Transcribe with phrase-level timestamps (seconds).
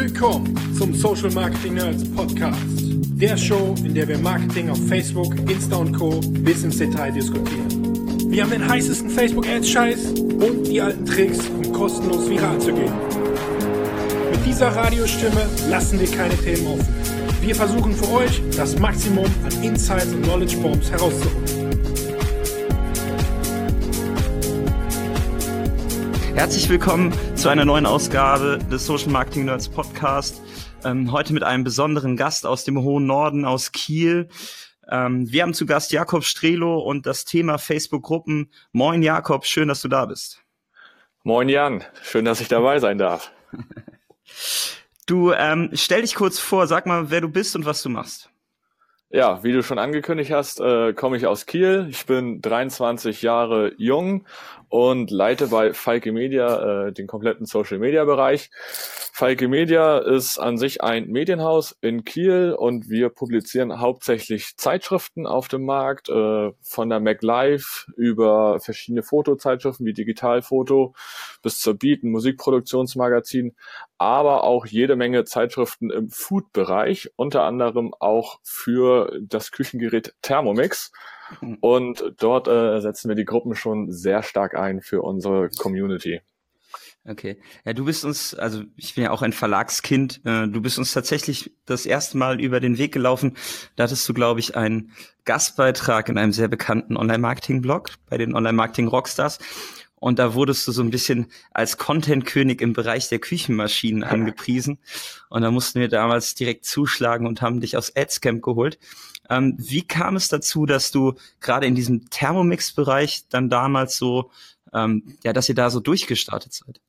[0.00, 2.56] Willkommen zum Social Marketing Nerds Podcast.
[3.20, 6.20] Der Show, in der wir Marketing auf Facebook, Insta und Co.
[6.20, 8.30] bis ins Detail diskutieren.
[8.30, 12.92] Wir haben den heißesten Facebook-Ads-Scheiß und die alten Tricks, um kostenlos viral zu gehen.
[14.30, 16.94] Mit dieser Radiostimme lassen wir keine Themen offen.
[17.40, 21.67] Wir versuchen für euch das Maximum an Insights und Knowledge Bombs herauszuholen.
[26.38, 30.40] Herzlich willkommen zu einer neuen Ausgabe des Social Marketing Nerds Podcast.
[30.84, 34.28] Ähm, heute mit einem besonderen Gast aus dem hohen Norden, aus Kiel.
[34.88, 38.52] Ähm, wir haben zu Gast Jakob Strelo und das Thema Facebook-Gruppen.
[38.70, 40.44] Moin Jakob, schön, dass du da bist.
[41.24, 43.32] Moin Jan, schön, dass ich dabei sein darf.
[45.06, 48.30] du ähm, stell dich kurz vor, sag mal, wer du bist und was du machst.
[49.10, 51.88] Ja, wie du schon angekündigt hast, äh, komme ich aus Kiel.
[51.90, 54.26] Ich bin 23 Jahre jung
[54.68, 58.50] und leite bei Falke Media äh, den kompletten Social Media Bereich.
[59.12, 65.48] Falke Media ist an sich ein Medienhaus in Kiel und wir publizieren hauptsächlich Zeitschriften auf
[65.48, 70.94] dem Markt, äh, von der MacLive über verschiedene Fotozeitschriften wie Digitalfoto
[71.42, 73.56] bis zur Beat, ein Musikproduktionsmagazin,
[73.96, 80.92] aber auch jede Menge Zeitschriften im Food-Bereich, unter anderem auch für das Küchengerät Thermomix.
[81.60, 86.20] Und dort äh, setzen wir die Gruppen schon sehr stark ein für unsere Community.
[87.08, 87.40] Okay.
[87.64, 90.92] Ja, du bist uns, also ich bin ja auch ein Verlagskind, äh, du bist uns
[90.92, 93.36] tatsächlich das erste Mal über den Weg gelaufen.
[93.76, 94.92] Da hattest du, glaube ich, einen
[95.24, 99.38] Gastbeitrag in einem sehr bekannten Online-Marketing-Blog bei den Online-Marketing-Rockstars.
[100.00, 104.78] Und da wurdest du so ein bisschen als Content-König im Bereich der Küchenmaschinen angepriesen.
[105.30, 108.78] Und da mussten wir damals direkt zuschlagen und haben dich aus Adscamp geholt.
[109.30, 114.30] Ähm, wie kam es dazu, dass du gerade in diesem Thermomix-Bereich dann damals so,
[114.72, 116.80] ähm, ja, dass ihr da so durchgestartet seid?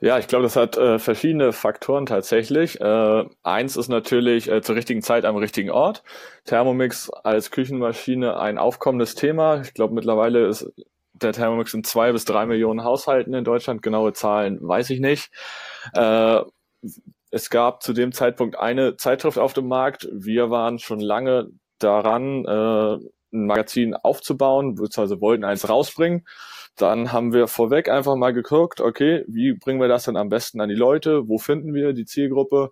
[0.00, 2.80] Ja, ich glaube, das hat äh, verschiedene Faktoren tatsächlich.
[2.80, 6.02] Äh, eins ist natürlich äh, zur richtigen Zeit am richtigen Ort.
[6.44, 9.62] Thermomix als Küchenmaschine ein aufkommendes Thema.
[9.62, 10.70] Ich glaube, mittlerweile ist
[11.14, 13.82] der Thermomix in zwei bis drei Millionen Haushalten in Deutschland.
[13.82, 15.30] Genaue Zahlen weiß ich nicht.
[17.34, 20.08] Es gab zu dem Zeitpunkt eine Zeitschrift auf dem Markt.
[20.12, 21.48] Wir waren schon lange
[21.80, 22.94] daran, äh,
[23.32, 26.24] ein Magazin aufzubauen, beziehungsweise wollten eins rausbringen.
[26.76, 30.60] Dann haben wir vorweg einfach mal geguckt, okay, wie bringen wir das denn am besten
[30.60, 31.26] an die Leute?
[31.26, 32.70] Wo finden wir die Zielgruppe?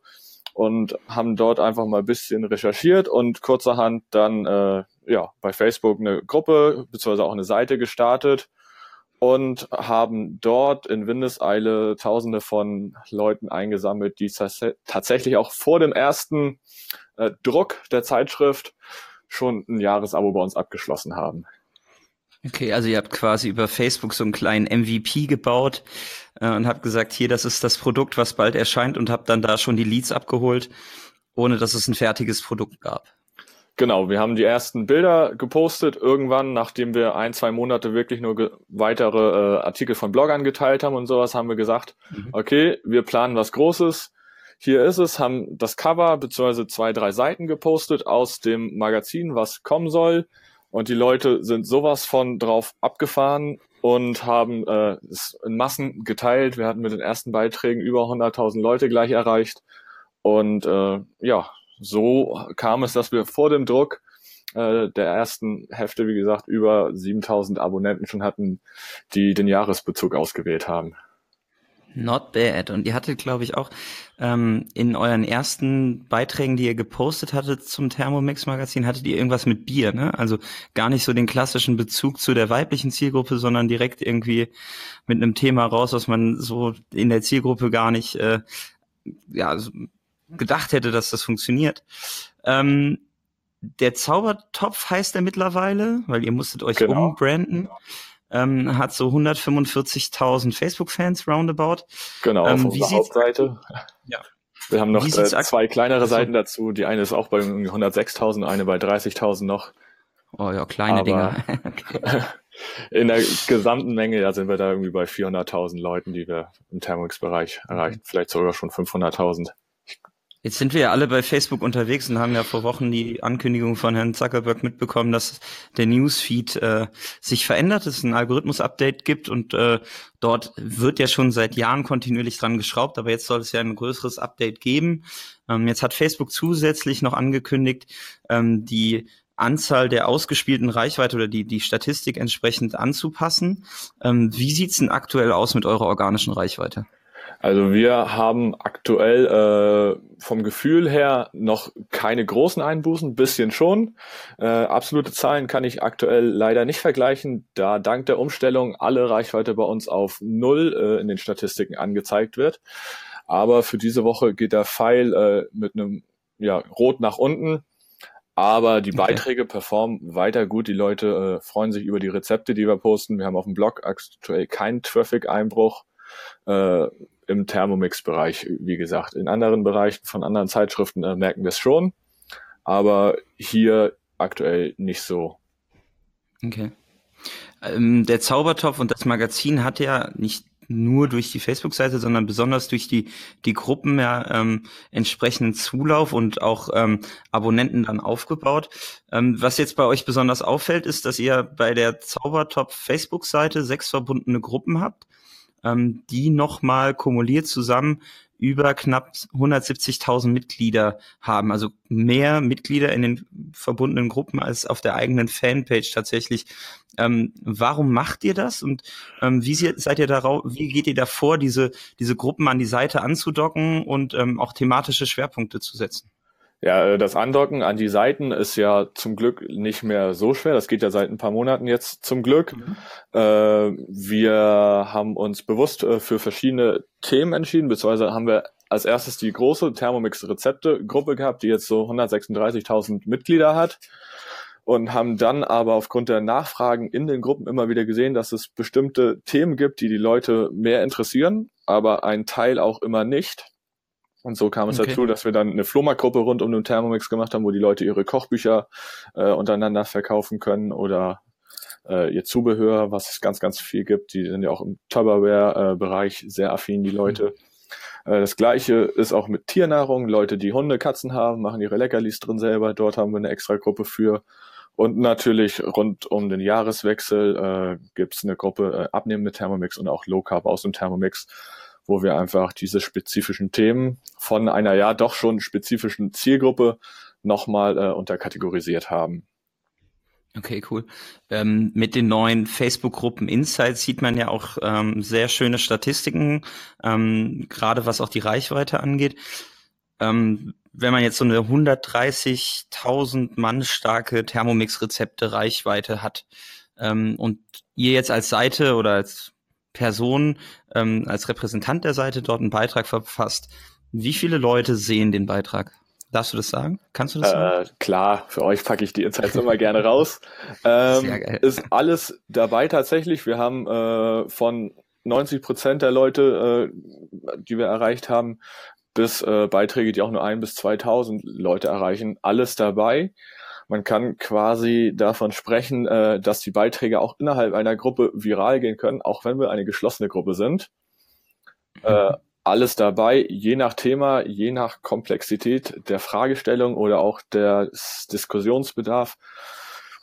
[0.54, 5.98] Und haben dort einfach mal ein bisschen recherchiert und kurzerhand dann äh, ja bei Facebook
[5.98, 8.48] eine Gruppe beziehungsweise auch eine Seite gestartet
[9.22, 14.33] und haben dort in Windeseile Tausende von Leuten eingesammelt, die
[14.84, 16.59] tatsächlich auch vor dem ersten
[17.16, 18.75] äh, Druck der Zeitschrift
[19.28, 21.44] schon ein Jahresabo bei uns abgeschlossen haben.
[22.44, 25.84] Okay, also ihr habt quasi über Facebook so einen kleinen MVP gebaut
[26.41, 29.41] äh, und habt gesagt, hier, das ist das Produkt, was bald erscheint und habt dann
[29.41, 30.69] da schon die Leads abgeholt,
[31.37, 33.15] ohne dass es ein fertiges Produkt gab.
[33.77, 38.59] Genau, wir haben die ersten Bilder gepostet irgendwann, nachdem wir ein, zwei Monate wirklich nur
[38.69, 42.28] weitere äh, Artikel von Bloggern geteilt haben und sowas, haben wir gesagt, mhm.
[42.33, 44.12] okay, wir planen was Großes.
[44.59, 49.62] Hier ist es, haben das Cover beziehungsweise zwei, drei Seiten gepostet aus dem Magazin, was
[49.62, 50.28] kommen soll.
[50.71, 56.59] Und die Leute sind sowas von drauf abgefahren und haben äh, es in Massen geteilt.
[56.59, 59.62] Wir hatten mit den ersten Beiträgen über 100.000 Leute gleich erreicht.
[60.22, 61.50] Und äh, ja,
[61.82, 64.00] so kam es, dass wir vor dem Druck
[64.54, 68.60] äh, der ersten Hefte, wie gesagt, über 7000 Abonnenten schon hatten,
[69.15, 70.94] die den Jahresbezug ausgewählt haben.
[71.94, 72.71] Not bad.
[72.71, 73.69] Und ihr hattet, glaube ich, auch
[74.19, 79.66] ähm, in euren ersten Beiträgen, die ihr gepostet hattet zum Thermomix-Magazin, hattet ihr irgendwas mit
[79.66, 80.19] Bier, ne?
[80.19, 80.38] Also
[80.72, 84.48] gar nicht so den klassischen Bezug zu der weiblichen Zielgruppe, sondern direkt irgendwie
[85.06, 88.41] mit einem Thema raus, was man so in der Zielgruppe gar nicht äh,
[89.28, 89.59] ja,
[90.37, 91.84] gedacht hätte, dass das funktioniert.
[92.44, 92.98] Ähm,
[93.60, 97.09] der Zaubertopf heißt er mittlerweile, weil ihr musstet euch genau.
[97.09, 97.69] umbranden.
[98.31, 101.84] Ähm, hat so 145.000 Facebook-Fans roundabout.
[102.22, 103.60] Genau, ähm, auf unserer Hauptseite.
[104.06, 104.22] Ja.
[104.71, 106.72] Wir haben noch äh, zwei kleinere Seiten dazu.
[106.72, 109.72] Die eine ist auch bei 106.000, eine bei 30.000 noch.
[110.39, 111.45] Oh ja, kleine Aber Dinger.
[112.91, 116.80] in der gesamten Menge ja, sind wir da irgendwie bei 400.000 Leuten, die wir im
[116.80, 117.98] Thermomix-Bereich erreichen.
[117.98, 118.03] Mhm.
[118.04, 119.51] Vielleicht sogar schon 500.000.
[120.44, 123.77] Jetzt sind wir ja alle bei Facebook unterwegs und haben ja vor Wochen die Ankündigung
[123.77, 125.39] von Herrn Zuckerberg mitbekommen, dass
[125.77, 126.89] der Newsfeed äh,
[127.21, 129.78] sich verändert, dass es ein Algorithmus-Update gibt und äh,
[130.18, 133.77] dort wird ja schon seit Jahren kontinuierlich dran geschraubt, aber jetzt soll es ja ein
[133.77, 135.04] größeres Update geben.
[135.48, 137.86] Ähm, jetzt hat Facebook zusätzlich noch angekündigt,
[138.28, 139.06] ähm, die
[139.36, 143.65] Anzahl der ausgespielten Reichweite oder die, die Statistik entsprechend anzupassen.
[144.03, 146.84] Ähm, wie sieht's denn aktuell aus mit eurer organischen Reichweite?
[147.38, 153.96] Also wir haben aktuell äh, vom Gefühl her noch keine großen Einbußen, bisschen schon.
[154.38, 159.54] Äh, absolute Zahlen kann ich aktuell leider nicht vergleichen, da dank der Umstellung alle Reichweite
[159.54, 162.60] bei uns auf null äh, in den Statistiken angezeigt wird.
[163.26, 166.02] Aber für diese Woche geht der Pfeil äh, mit einem
[166.38, 167.64] ja, Rot nach unten.
[168.34, 168.96] Aber die okay.
[168.96, 170.66] Beiträge performen weiter gut.
[170.66, 173.18] Die Leute äh, freuen sich über die Rezepte, die wir posten.
[173.18, 175.84] Wir haben auf dem Blog aktuell keinen Traffic-Einbruch.
[176.47, 176.86] Äh,
[177.26, 179.14] im Thermomix-Bereich, wie gesagt.
[179.14, 181.92] In anderen Bereichen von anderen Zeitschriften äh, merken wir es schon,
[182.64, 185.38] aber hier aktuell nicht so.
[186.44, 186.72] Okay.
[187.62, 192.68] Ähm, der Zaubertopf und das Magazin hat ja nicht nur durch die Facebook-Seite, sondern besonders
[192.68, 193.10] durch die,
[193.44, 197.00] die Gruppen ja ähm, entsprechenden Zulauf und auch ähm,
[197.30, 198.70] Abonnenten dann aufgebaut.
[199.10, 203.91] Ähm, was jetzt bei euch besonders auffällt, ist, dass ihr bei der Zaubertopf Facebook-Seite sechs
[203.91, 205.06] verbundene Gruppen habt
[205.64, 208.03] ähm, die nochmal kumuliert zusammen
[208.42, 211.53] über knapp 170.000 Mitglieder haben.
[211.53, 216.47] Also mehr Mitglieder in den verbundenen Gruppen als auf der eigenen Fanpage tatsächlich.
[216.98, 218.82] Ähm, warum macht ihr das und
[219.20, 221.70] ähm, wie seid ihr darauf, wie geht ihr davor, diese,
[222.00, 226.10] diese Gruppen an die Seite anzudocken und ähm, auch thematische Schwerpunkte zu setzen?
[226.62, 230.54] Ja, äh, das Andocken an die Seiten ist ja zum Glück nicht mehr so schwer.
[230.54, 232.56] Das geht ja seit ein paar Monaten jetzt zum Glück.
[232.56, 232.76] Mhm.
[233.12, 239.18] Äh, wir haben uns bewusst äh, für verschiedene Themen entschieden, beziehungsweise haben wir als erstes
[239.18, 243.78] die große Thermomix Rezepte Gruppe gehabt, die jetzt so 136.000 Mitglieder hat
[244.65, 248.48] und haben dann aber aufgrund der Nachfragen in den Gruppen immer wieder gesehen, dass es
[248.48, 253.52] bestimmte Themen gibt, die die Leute mehr interessieren, aber ein Teil auch immer nicht.
[254.22, 254.91] Und so kam es okay.
[254.91, 257.85] dazu, dass wir dann eine Flohmarktgruppe rund um den Thermomix gemacht haben, wo die Leute
[257.85, 258.69] ihre Kochbücher
[259.14, 261.21] äh, untereinander verkaufen können oder
[261.88, 264.14] äh, ihr Zubehör, was es ganz, ganz viel gibt.
[264.14, 267.35] Die sind ja auch im Tupperware-Bereich sehr affin, die Leute.
[268.04, 268.12] Mhm.
[268.12, 270.09] Äh, das gleiche ist auch mit Tiernahrung.
[270.09, 272.75] Leute, die Hunde, Katzen haben, machen ihre Leckerlis drin selber.
[272.75, 274.23] Dort haben wir eine extra Gruppe für.
[274.75, 279.88] Und natürlich rund um den Jahreswechsel äh, gibt es eine Gruppe äh, Abnehmen Thermomix und
[279.88, 281.26] auch Low Carb aus dem Thermomix
[281.87, 286.78] wo wir einfach diese spezifischen Themen von einer ja doch schon spezifischen Zielgruppe
[287.23, 289.26] nochmal äh, unterkategorisiert haben.
[290.37, 290.87] Okay, cool.
[291.28, 296.46] Ähm, mit den neuen Facebook-Gruppen Insights sieht man ja auch ähm, sehr schöne Statistiken,
[296.82, 299.16] ähm, gerade was auch die Reichweite angeht.
[300.00, 306.25] Ähm, wenn man jetzt so eine 130.000 Mann starke Thermomix-Rezepte Reichweite hat
[306.78, 307.40] ähm, und
[307.75, 309.32] ihr jetzt als Seite oder als
[309.73, 310.38] Person
[310.75, 313.49] ähm, als Repräsentant der Seite dort einen Beitrag verfasst.
[313.92, 315.73] Wie viele Leute sehen den Beitrag?
[316.11, 316.78] Darfst du das sagen?
[316.92, 317.64] Kannst du das sagen?
[317.64, 320.21] Äh, klar, für euch packe ich die Insights immer gerne raus.
[320.64, 321.38] Ähm, Sehr geil.
[321.40, 323.25] Ist alles dabei tatsächlich.
[323.25, 328.40] Wir haben äh, von 90 Prozent der Leute, äh, die wir erreicht haben,
[328.95, 333.12] bis äh, Beiträge, die auch nur ein bis 2000 Leute erreichen, alles dabei.
[333.68, 338.76] Man kann quasi davon sprechen, äh, dass die Beiträge auch innerhalb einer Gruppe viral gehen
[338.76, 340.70] können, auch wenn wir eine geschlossene Gruppe sind.
[341.82, 342.12] Äh,
[342.44, 347.70] alles dabei, je nach Thema, je nach Komplexität der Fragestellung oder auch der
[348.12, 349.16] Diskussionsbedarf.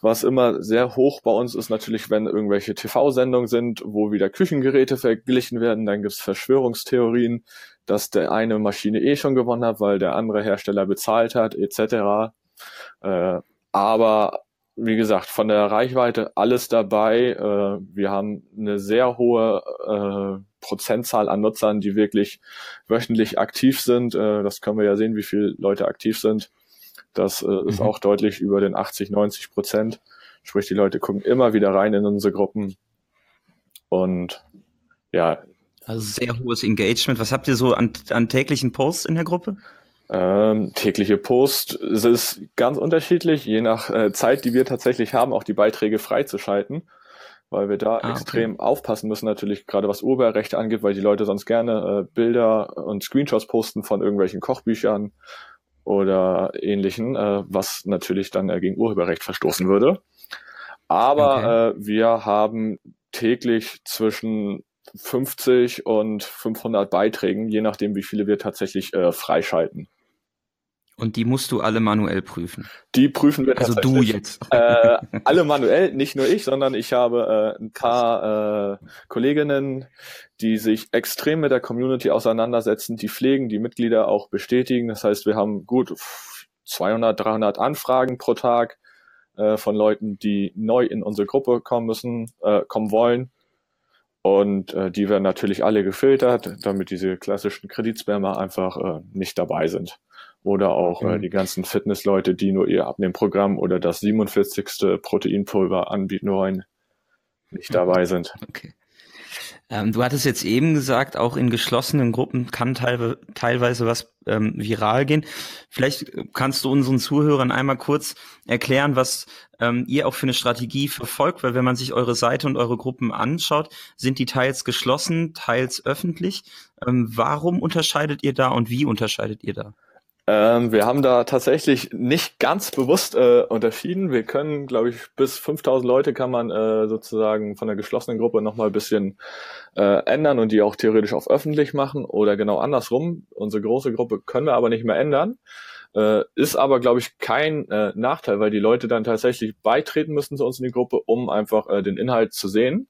[0.01, 4.95] Was immer sehr hoch bei uns ist natürlich, wenn irgendwelche TV-Sendungen sind, wo wieder Küchengeräte
[4.95, 7.43] verglichen werden, dann gibt's Verschwörungstheorien,
[7.85, 12.31] dass der eine Maschine eh schon gewonnen hat, weil der andere Hersteller bezahlt hat, etc.
[13.01, 13.39] Äh,
[13.71, 14.43] aber
[14.81, 17.31] wie gesagt, von der Reichweite alles dabei.
[17.31, 22.39] Äh, wir haben eine sehr hohe äh, Prozentzahl an Nutzern, die wirklich
[22.87, 24.15] wöchentlich aktiv sind.
[24.15, 26.51] Äh, das können wir ja sehen, wie viele Leute aktiv sind.
[27.13, 27.85] Das äh, ist mhm.
[27.85, 29.99] auch deutlich über den 80, 90 Prozent.
[30.43, 32.75] Sprich, die Leute gucken immer wieder rein in unsere Gruppen.
[33.89, 34.45] Und
[35.11, 35.43] ja.
[35.85, 37.19] Also sehr hohes Engagement.
[37.19, 39.57] Was habt ihr so an, an täglichen Posts in der Gruppe?
[40.11, 45.33] Ähm, tägliche Post, es ist ganz unterschiedlich, je nach äh, Zeit, die wir tatsächlich haben,
[45.33, 46.89] auch die Beiträge freizuschalten,
[47.51, 48.59] weil wir da ah, extrem okay.
[48.63, 53.03] aufpassen müssen, natürlich gerade was Urheberrechte angeht, weil die Leute sonst gerne äh, Bilder und
[53.03, 55.11] Screenshots posten von irgendwelchen Kochbüchern
[55.83, 60.01] oder ähnlichen, äh, was natürlich dann äh, gegen Urheberrecht verstoßen würde.
[60.87, 61.79] Aber okay.
[61.79, 62.79] äh, wir haben
[63.11, 64.63] täglich zwischen
[64.95, 69.87] 50 und 500 Beiträgen, je nachdem, wie viele wir tatsächlich äh, freischalten.
[70.99, 72.67] Und die musst du alle manuell prüfen.
[72.95, 73.95] Die prüfen wir also tatsächlich.
[73.95, 74.47] Also du jetzt.
[74.51, 79.85] Äh, alle manuell, nicht nur ich, sondern ich habe äh, ein paar äh, Kolleginnen,
[80.41, 84.87] die sich extrem mit der Community auseinandersetzen, die pflegen, die Mitglieder auch bestätigen.
[84.87, 85.93] Das heißt, wir haben gut
[86.65, 88.77] 200, 300 Anfragen pro Tag
[89.37, 93.31] äh, von Leuten, die neu in unsere Gruppe kommen müssen, äh, kommen wollen.
[94.21, 99.67] Und äh, die werden natürlich alle gefiltert, damit diese klassischen Kreditspammer einfach äh, nicht dabei
[99.67, 99.97] sind.
[100.43, 101.13] Oder auch äh, mhm.
[101.13, 105.01] äh, die ganzen Fitnessleute, die nur ihr Abnehmprogramm oder das 47.
[105.01, 106.63] Proteinpulver anbieten wollen,
[107.51, 108.33] nicht dabei sind.
[108.47, 108.73] Okay.
[109.71, 114.53] Ähm, du hattest jetzt eben gesagt, auch in geschlossenen Gruppen kann teil teilweise was ähm,
[114.57, 115.25] viral gehen.
[115.69, 118.15] Vielleicht kannst du unseren Zuhörern einmal kurz
[118.47, 119.27] erklären, was
[119.59, 122.77] ähm, ihr auch für eine Strategie verfolgt, weil wenn man sich eure Seite und eure
[122.77, 126.43] Gruppen anschaut, sind die teils geschlossen, teils öffentlich.
[126.85, 129.75] Ähm, warum unterscheidet ihr da und wie unterscheidet ihr da?
[130.31, 134.11] Ähm, wir haben da tatsächlich nicht ganz bewusst äh, unterschieden.
[134.11, 138.43] Wir können, glaube ich, bis 5000 Leute kann man äh, sozusagen von der geschlossenen Gruppe
[138.43, 139.17] nochmal ein bisschen
[139.75, 143.25] äh, ändern und die auch theoretisch auf öffentlich machen oder genau andersrum.
[143.31, 145.39] Unsere große Gruppe können wir aber nicht mehr ändern.
[145.95, 150.37] Äh, ist aber, glaube ich, kein äh, Nachteil, weil die Leute dann tatsächlich beitreten müssen
[150.37, 152.87] zu uns in die Gruppe, um einfach äh, den Inhalt zu sehen.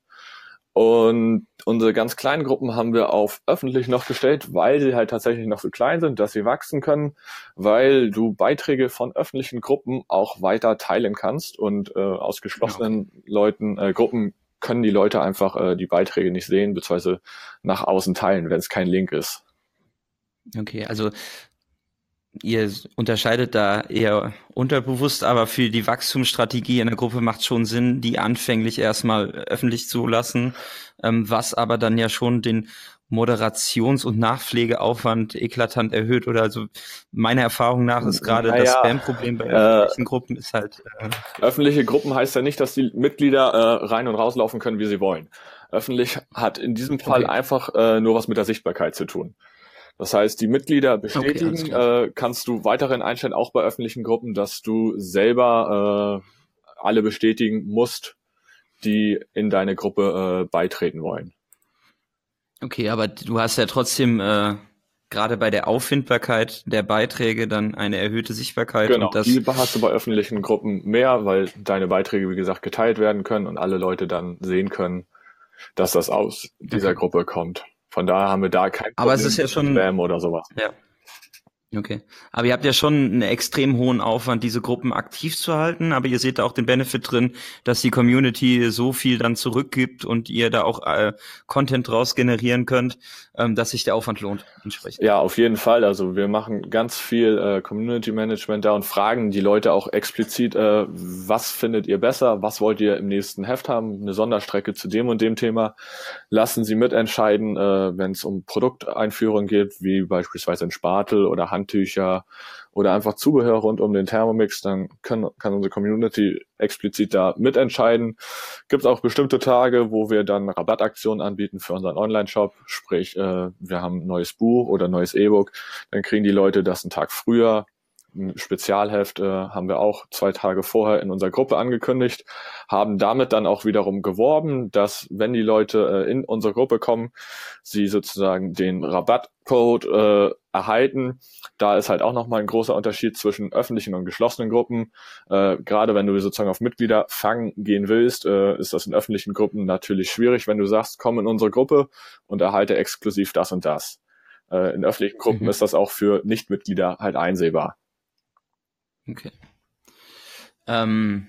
[0.79, 5.45] Und unsere ganz kleinen Gruppen haben wir auf öffentlich noch gestellt, weil sie halt tatsächlich
[5.45, 7.17] noch so klein sind, dass sie wachsen können,
[7.57, 13.21] weil du Beiträge von öffentlichen Gruppen auch weiter teilen kannst und äh, aus geschlossenen ja.
[13.25, 17.19] Leuten, äh, Gruppen können die Leute einfach äh, die Beiträge nicht sehen, beziehungsweise
[17.61, 19.43] nach außen teilen, wenn es kein Link ist.
[20.57, 21.09] Okay, also
[22.41, 28.01] ihr unterscheidet da eher unterbewusst, aber für die Wachstumsstrategie in der Gruppe macht schon Sinn,
[28.01, 30.53] die anfänglich erstmal öffentlich zu lassen,
[31.03, 32.69] ähm, was aber dann ja schon den
[33.11, 36.67] Moderations- und Nachpflegeaufwand eklatant erhöht oder also
[37.11, 40.83] meiner Erfahrung nach ist gerade naja, das Spam-Problem bei öffentlichen äh, Gruppen ist halt.
[40.99, 41.09] Äh,
[41.41, 44.99] öffentliche Gruppen heißt ja nicht, dass die Mitglieder äh, rein und rauslaufen können, wie sie
[44.99, 45.29] wollen.
[45.71, 47.31] Öffentlich hat in diesem Fall okay.
[47.31, 49.35] einfach äh, nur was mit der Sichtbarkeit zu tun.
[49.99, 54.33] Das heißt, die Mitglieder bestätigen, okay, äh, kannst du weiterhin einstellen, auch bei öffentlichen Gruppen,
[54.33, 58.15] dass du selber äh, alle bestätigen musst,
[58.85, 61.33] die in deine Gruppe äh, beitreten wollen.
[62.61, 64.55] Okay, aber du hast ja trotzdem äh,
[65.09, 68.89] gerade bei der Auffindbarkeit der Beiträge dann eine erhöhte Sichtbarkeit.
[68.89, 72.61] Genau, und das die hast du bei öffentlichen Gruppen mehr, weil deine Beiträge, wie gesagt,
[72.61, 75.07] geteilt werden können und alle Leute dann sehen können,
[75.75, 76.99] dass das aus dieser okay.
[76.99, 77.65] Gruppe kommt.
[77.99, 80.47] Von daher haben wir da kein Problem Aber es ist ja schon Spam oder sowas.
[80.57, 80.69] Ja.
[81.75, 82.01] Okay.
[82.31, 86.07] Aber ihr habt ja schon einen extrem hohen Aufwand, diese Gruppen aktiv zu halten, aber
[86.07, 90.31] ihr seht da auch den Benefit drin, dass die Community so viel dann zurückgibt und
[90.31, 91.13] ihr da auch äh,
[91.45, 92.97] Content draus generieren könnt,
[93.37, 95.03] ähm, dass sich der Aufwand lohnt entsprechend.
[95.03, 95.83] Ja, auf jeden Fall.
[95.83, 100.55] Also wir machen ganz viel äh, Community Management da und fragen die Leute auch explizit,
[100.55, 104.87] äh, was findet ihr besser, was wollt ihr im nächsten Heft haben, eine Sonderstrecke zu
[104.87, 105.75] dem und dem Thema.
[106.31, 112.25] Lassen Sie mitentscheiden, äh, wenn es um Produkteinführung geht, wie beispielsweise ein Spatel oder Handtücher
[112.71, 118.17] oder einfach Zubehör rund um den Thermomix, dann können, kann unsere Community explizit da mitentscheiden.
[118.67, 123.49] Gibt es auch bestimmte Tage, wo wir dann Rabattaktionen anbieten für unseren Online-Shop, sprich äh,
[123.59, 125.51] wir haben ein neues Buch oder ein neues E-Book,
[125.91, 127.65] dann kriegen die Leute das einen Tag früher
[128.15, 132.25] ein Spezialheft äh, haben wir auch zwei Tage vorher in unserer Gruppe angekündigt,
[132.67, 137.11] haben damit dann auch wiederum geworben, dass wenn die Leute äh, in unsere Gruppe kommen,
[137.63, 141.19] sie sozusagen den Rabattcode äh, erhalten.
[141.57, 144.91] Da ist halt auch nochmal ein großer Unterschied zwischen öffentlichen und geschlossenen Gruppen.
[145.29, 149.65] Äh, gerade wenn du sozusagen auf Mitgliederfang gehen willst, äh, ist das in öffentlichen Gruppen
[149.65, 151.89] natürlich schwierig, wenn du sagst, komm in unsere Gruppe
[152.25, 153.99] und erhalte exklusiv das und das.
[154.51, 155.49] Äh, in öffentlichen Gruppen mhm.
[155.49, 157.77] ist das auch für Nichtmitglieder halt einsehbar.
[159.11, 159.31] Okay.
[160.67, 161.27] Ähm,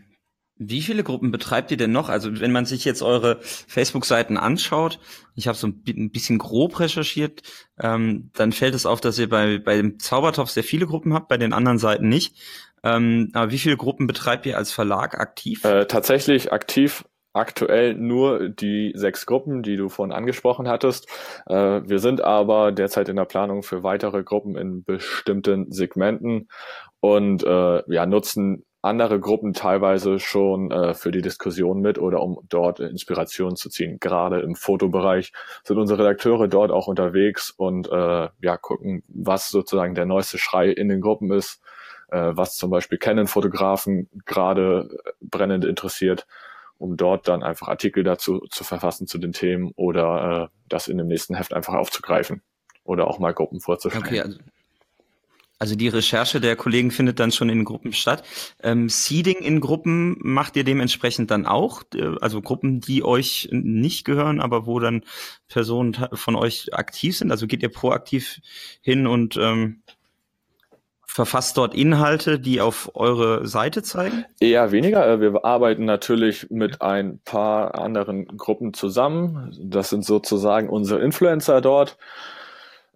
[0.63, 2.11] wie viele Gruppen betreibt ihr denn noch?
[2.11, 5.01] Also wenn man sich jetzt eure Facebook-Seiten anschaut,
[5.35, 7.43] ich habe so ein bisschen grob recherchiert,
[7.79, 11.29] ähm, dann fällt es auf, dass ihr bei, bei dem Zaubertopf sehr viele Gruppen habt,
[11.29, 12.37] bei den anderen Seiten nicht.
[12.83, 15.65] Ähm, aber wie viele Gruppen betreibt ihr als Verlag aktiv?
[15.65, 21.09] Äh, tatsächlich aktiv aktuell nur die sechs Gruppen, die du vorhin angesprochen hattest.
[21.47, 26.49] Äh, wir sind aber derzeit in der Planung für weitere Gruppen in bestimmten Segmenten
[27.01, 32.39] und äh, ja, nutzen andere Gruppen teilweise schon äh, für die Diskussion mit oder um
[32.49, 33.99] dort Inspiration zu ziehen.
[34.01, 35.33] Gerade im Fotobereich
[35.65, 40.71] sind unsere Redakteure dort auch unterwegs und äh, ja, gucken, was sozusagen der neueste Schrei
[40.71, 41.61] in den Gruppen ist,
[42.09, 44.89] äh, was zum Beispiel Canon-Fotografen gerade
[45.21, 46.27] brennend interessiert,
[46.81, 50.97] um dort dann einfach Artikel dazu zu verfassen zu den Themen oder äh, das in
[50.97, 52.43] dem nächsten Heft einfach aufzugreifen
[52.85, 54.05] oder auch mal Gruppen vorzustellen.
[54.05, 54.39] Okay, also
[55.63, 58.25] also die Recherche der Kollegen findet dann schon in Gruppen statt.
[58.63, 64.07] Ähm, Seeding in Gruppen macht ihr dementsprechend dann auch, äh, also Gruppen, die euch nicht
[64.07, 65.05] gehören, aber wo dann
[65.49, 67.31] Personen von euch aktiv sind.
[67.31, 68.41] Also geht ihr proaktiv
[68.81, 69.83] hin und ähm,
[71.13, 74.25] verfasst dort Inhalte, die auf eure Seite zeigen?
[74.39, 75.07] Eher weniger.
[75.09, 79.53] Äh, wir arbeiten natürlich mit ein paar anderen Gruppen zusammen.
[79.61, 81.99] Das sind sozusagen unsere Influencer dort.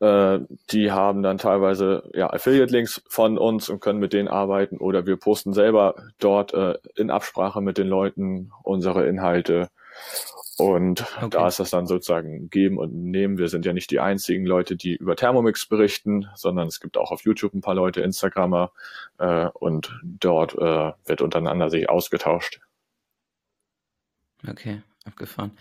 [0.00, 0.38] Äh,
[0.70, 5.16] die haben dann teilweise ja, Affiliate-Links von uns und können mit denen arbeiten oder wir
[5.16, 9.70] posten selber dort äh, in Absprache mit den Leuten unsere Inhalte
[10.58, 11.28] und okay.
[11.30, 13.38] da ist das dann sozusagen geben und nehmen.
[13.38, 17.10] Wir sind ja nicht die einzigen Leute, die über Thermomix berichten, sondern es gibt auch
[17.10, 18.72] auf YouTube ein paar Leute, Instagrammer,
[19.18, 22.60] äh, und dort äh, wird untereinander sich ausgetauscht.
[24.46, 25.52] Okay, abgefahren.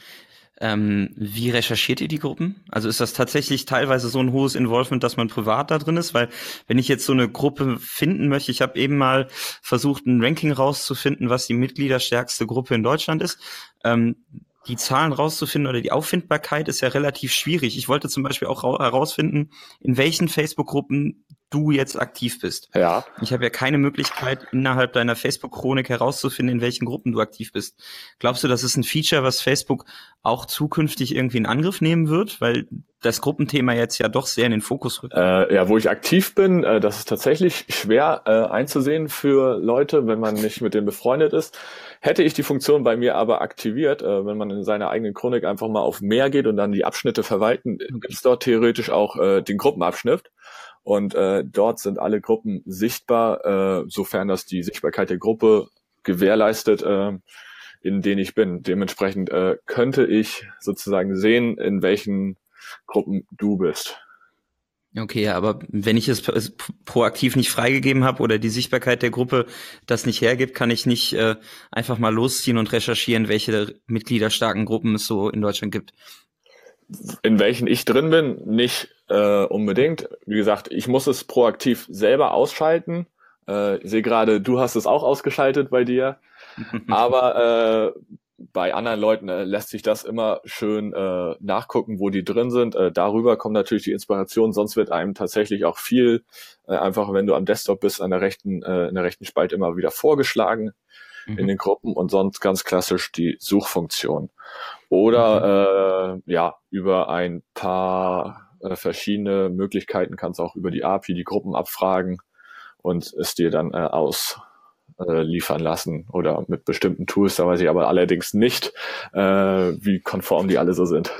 [0.62, 2.64] Ähm, wie recherchiert ihr die Gruppen?
[2.70, 6.14] Also ist das tatsächlich teilweise so ein hohes Involvement, dass man privat da drin ist?
[6.14, 6.30] Weil
[6.68, 9.28] wenn ich jetzt so eine Gruppe finden möchte, ich habe eben mal
[9.62, 13.40] versucht, ein Ranking rauszufinden, was die mitgliederstärkste Gruppe in Deutschland ist.
[13.84, 14.16] Ähm,
[14.68, 17.78] die Zahlen rauszufinden oder die Auffindbarkeit ist ja relativ schwierig.
[17.78, 19.50] Ich wollte zum Beispiel auch herausfinden,
[19.82, 22.70] in welchen Facebook-Gruppen du jetzt aktiv bist.
[22.74, 23.06] Ja.
[23.22, 27.80] Ich habe ja keine Möglichkeit, innerhalb deiner Facebook-Chronik herauszufinden, in welchen Gruppen du aktiv bist.
[28.20, 29.86] Glaubst du, das ist ein Feature, was Facebook
[30.24, 32.42] auch zukünftig irgendwie in Angriff nehmen wird?
[32.42, 32.68] Weil
[33.02, 35.14] das Gruppenthema jetzt ja doch sehr in den Fokus rückt.
[35.14, 40.08] Äh, ja, wo ich aktiv bin, äh, das ist tatsächlich schwer äh, einzusehen für Leute,
[40.08, 41.58] wenn man nicht mit denen befreundet ist.
[42.00, 45.44] Hätte ich die Funktion bei mir aber aktiviert, äh, wenn man in seiner eigenen Chronik
[45.44, 49.18] einfach mal auf mehr geht und dann die Abschnitte verwalten, gibt es dort theoretisch auch
[49.18, 50.24] äh, den Gruppenabschnitt.
[50.84, 55.68] Und äh, dort sind alle Gruppen sichtbar, äh, sofern das die Sichtbarkeit der Gruppe
[56.04, 57.14] gewährleistet, äh,
[57.82, 58.64] in denen ich bin.
[58.64, 62.38] Dementsprechend äh, könnte ich sozusagen sehen, in welchen
[62.86, 63.98] Gruppen du bist.
[64.96, 66.22] Okay, aber wenn ich es
[66.86, 69.48] proaktiv nicht freigegeben habe oder die Sichtbarkeit der Gruppe
[69.88, 71.36] das nicht hergibt, kann ich nicht äh,
[71.72, 75.94] einfach mal losziehen und recherchieren, welche mitgliederstarken Gruppen es so in Deutschland gibt.
[77.24, 80.10] In welchen ich drin bin, nicht äh, unbedingt.
[80.26, 83.08] Wie gesagt, ich muss es proaktiv selber ausschalten.
[83.48, 86.18] Äh, ich sehe gerade, du hast es auch ausgeschaltet bei dir.
[86.90, 88.00] Aber äh,
[88.52, 92.76] bei anderen Leuten äh, lässt sich das immer schön äh, nachgucken, wo die drin sind.
[92.76, 96.24] Äh, darüber kommt natürlich die Inspiration, sonst wird einem tatsächlich auch viel,
[96.68, 99.56] äh, einfach wenn du am Desktop bist, an der rechten, äh, in der rechten Spalte
[99.56, 100.74] immer wieder vorgeschlagen
[101.26, 101.38] mhm.
[101.38, 104.30] in den Gruppen und sonst ganz klassisch die Suchfunktion.
[104.90, 106.22] Oder mhm.
[106.28, 111.56] äh, ja, über ein paar äh, verschiedene Möglichkeiten kannst auch über die API die Gruppen
[111.56, 112.20] abfragen
[112.82, 117.36] und es dir dann äh, ausliefern äh, lassen oder mit bestimmten Tools.
[117.36, 118.74] Da weiß ich aber allerdings nicht,
[119.14, 121.12] äh, wie konform die alle so sind.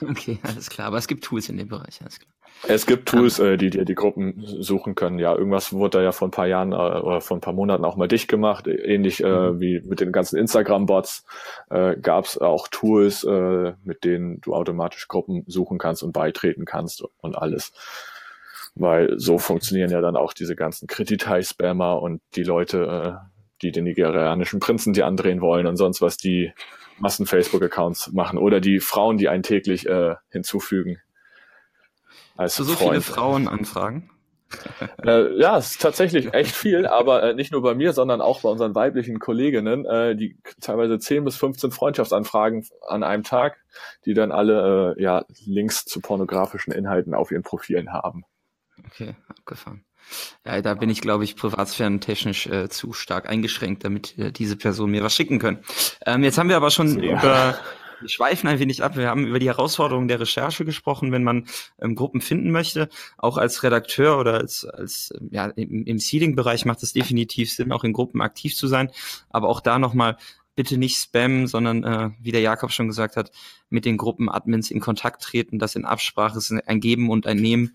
[0.00, 0.88] Okay, alles klar.
[0.88, 2.32] Aber es gibt Tools in dem Bereich, alles klar.
[2.68, 5.18] Es gibt Tools, äh, die dir die Gruppen suchen können.
[5.18, 7.84] Ja, irgendwas wurde da ja vor ein paar Jahren äh, oder vor ein paar Monaten
[7.84, 8.68] auch mal dicht gemacht.
[8.68, 9.60] Ähnlich äh, mhm.
[9.60, 11.24] wie mit den ganzen Instagram-Bots
[11.70, 16.64] äh, gab es auch Tools, äh, mit denen du automatisch Gruppen suchen kannst und beitreten
[16.64, 17.72] kannst und alles.
[18.74, 23.28] Weil so funktionieren ja dann auch diese ganzen Krititai-Spammer und die Leute, äh,
[23.62, 26.52] die den nigerianischen Prinzen die andrehen wollen und sonst was, die
[27.02, 30.98] Massen-Facebook-Accounts machen oder die Frauen, die einen täglich äh, hinzufügen
[32.36, 32.78] als so Freund.
[32.78, 34.08] viele Frauenanfragen?
[35.04, 38.42] äh, ja, es ist tatsächlich echt viel, aber äh, nicht nur bei mir, sondern auch
[38.42, 43.56] bei unseren weiblichen Kolleginnen, äh, die teilweise 10 bis 15 Freundschaftsanfragen an einem Tag,
[44.04, 48.24] die dann alle äh, ja Links zu pornografischen Inhalten auf ihren Profilen haben.
[48.86, 49.84] Okay, abgefahren.
[50.44, 54.90] Ja, da bin ich, glaube ich, privatsphärentechnisch äh, zu stark eingeschränkt, damit äh, diese Person
[54.90, 55.58] mir was schicken können.
[56.06, 57.18] Ähm, jetzt haben wir aber schon ja.
[57.18, 57.58] über
[58.02, 58.96] wir schweifen ein wenig ab.
[58.96, 61.46] Wir haben über die Herausforderungen der Recherche gesprochen, wenn man
[61.80, 62.88] ähm, Gruppen finden möchte.
[63.16, 67.84] Auch als Redakteur oder als, als ja, im, im Seeding-Bereich macht es definitiv Sinn, auch
[67.84, 68.90] in Gruppen aktiv zu sein.
[69.30, 70.16] Aber auch da nochmal
[70.54, 73.30] bitte nicht spammen, sondern äh, wie der Jakob schon gesagt hat,
[73.70, 77.74] mit den Gruppen-Admins in Kontakt treten, das in Absprache ist ein Geben und ein Nehmen.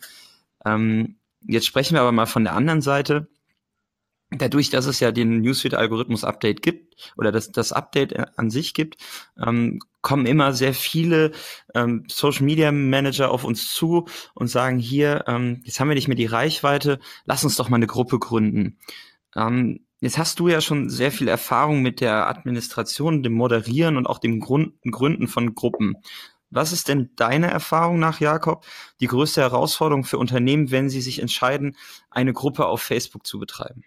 [0.64, 1.16] Ähm,
[1.48, 3.28] jetzt sprechen wir aber mal von der anderen Seite
[4.30, 8.98] dadurch, dass es ja den Newsfeed-Algorithmus-Update gibt oder dass das Update äh, an sich gibt,
[9.42, 11.32] ähm, kommen immer sehr viele
[11.74, 16.26] ähm, Social-Media-Manager auf uns zu und sagen hier, ähm, jetzt haben wir nicht mehr die
[16.26, 18.78] Reichweite, lass uns doch mal eine Gruppe gründen.
[19.36, 24.08] Ähm, jetzt hast du ja schon sehr viel Erfahrung mit der Administration, dem Moderieren und
[24.08, 25.96] auch dem Grund Gründen von Gruppen.
[26.50, 28.66] Was ist denn deine Erfahrung nach, Jakob,
[29.02, 31.76] die größte Herausforderung für Unternehmen, wenn sie sich entscheiden,
[32.10, 33.84] eine Gruppe auf Facebook zu betreiben?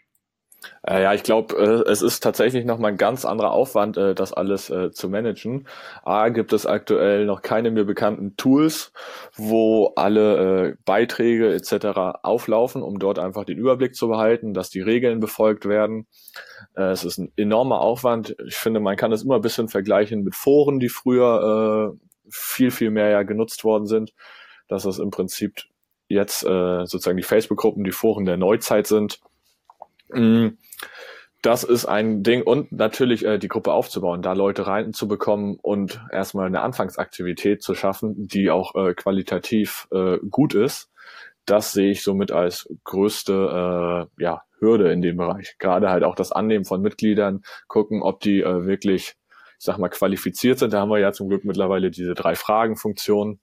[0.87, 4.33] Äh, ja, ich glaube, äh, es ist tatsächlich nochmal ein ganz anderer Aufwand, äh, das
[4.33, 5.67] alles zu managen.
[6.03, 8.93] A, gibt es aktuell noch keine mir bekannten Tools,
[9.37, 12.21] wo alle Beiträge etc.
[12.23, 16.07] auflaufen, um dort einfach den Überblick zu behalten, dass die Regeln befolgt werden.
[16.75, 18.37] Es ist ein enormer Aufwand.
[18.47, 21.97] Ich finde, man kann es immer ein bisschen vergleichen mit Foren, die früher
[22.31, 24.13] viel, viel mehr ja genutzt worden sind.
[24.69, 25.63] Das ist im Prinzip
[26.09, 29.21] jetzt äh, sozusagen die Facebook-Gruppen, die Foren der Neuzeit sind.
[30.09, 30.49] Mm,
[31.43, 36.47] das ist ein Ding und natürlich äh, die Gruppe aufzubauen, da Leute reinzubekommen und erstmal
[36.47, 40.91] eine Anfangsaktivität zu schaffen, die auch äh, qualitativ äh, gut ist.
[41.47, 45.57] Das sehe ich somit als größte äh, ja, Hürde in dem Bereich.
[45.59, 49.17] Gerade halt auch das Annehmen von Mitgliedern, gucken, ob die äh, wirklich,
[49.61, 50.73] ich sag mal, qualifiziert sind.
[50.73, 53.39] Da haben wir ja zum Glück mittlerweile diese drei Fragen-Funktion.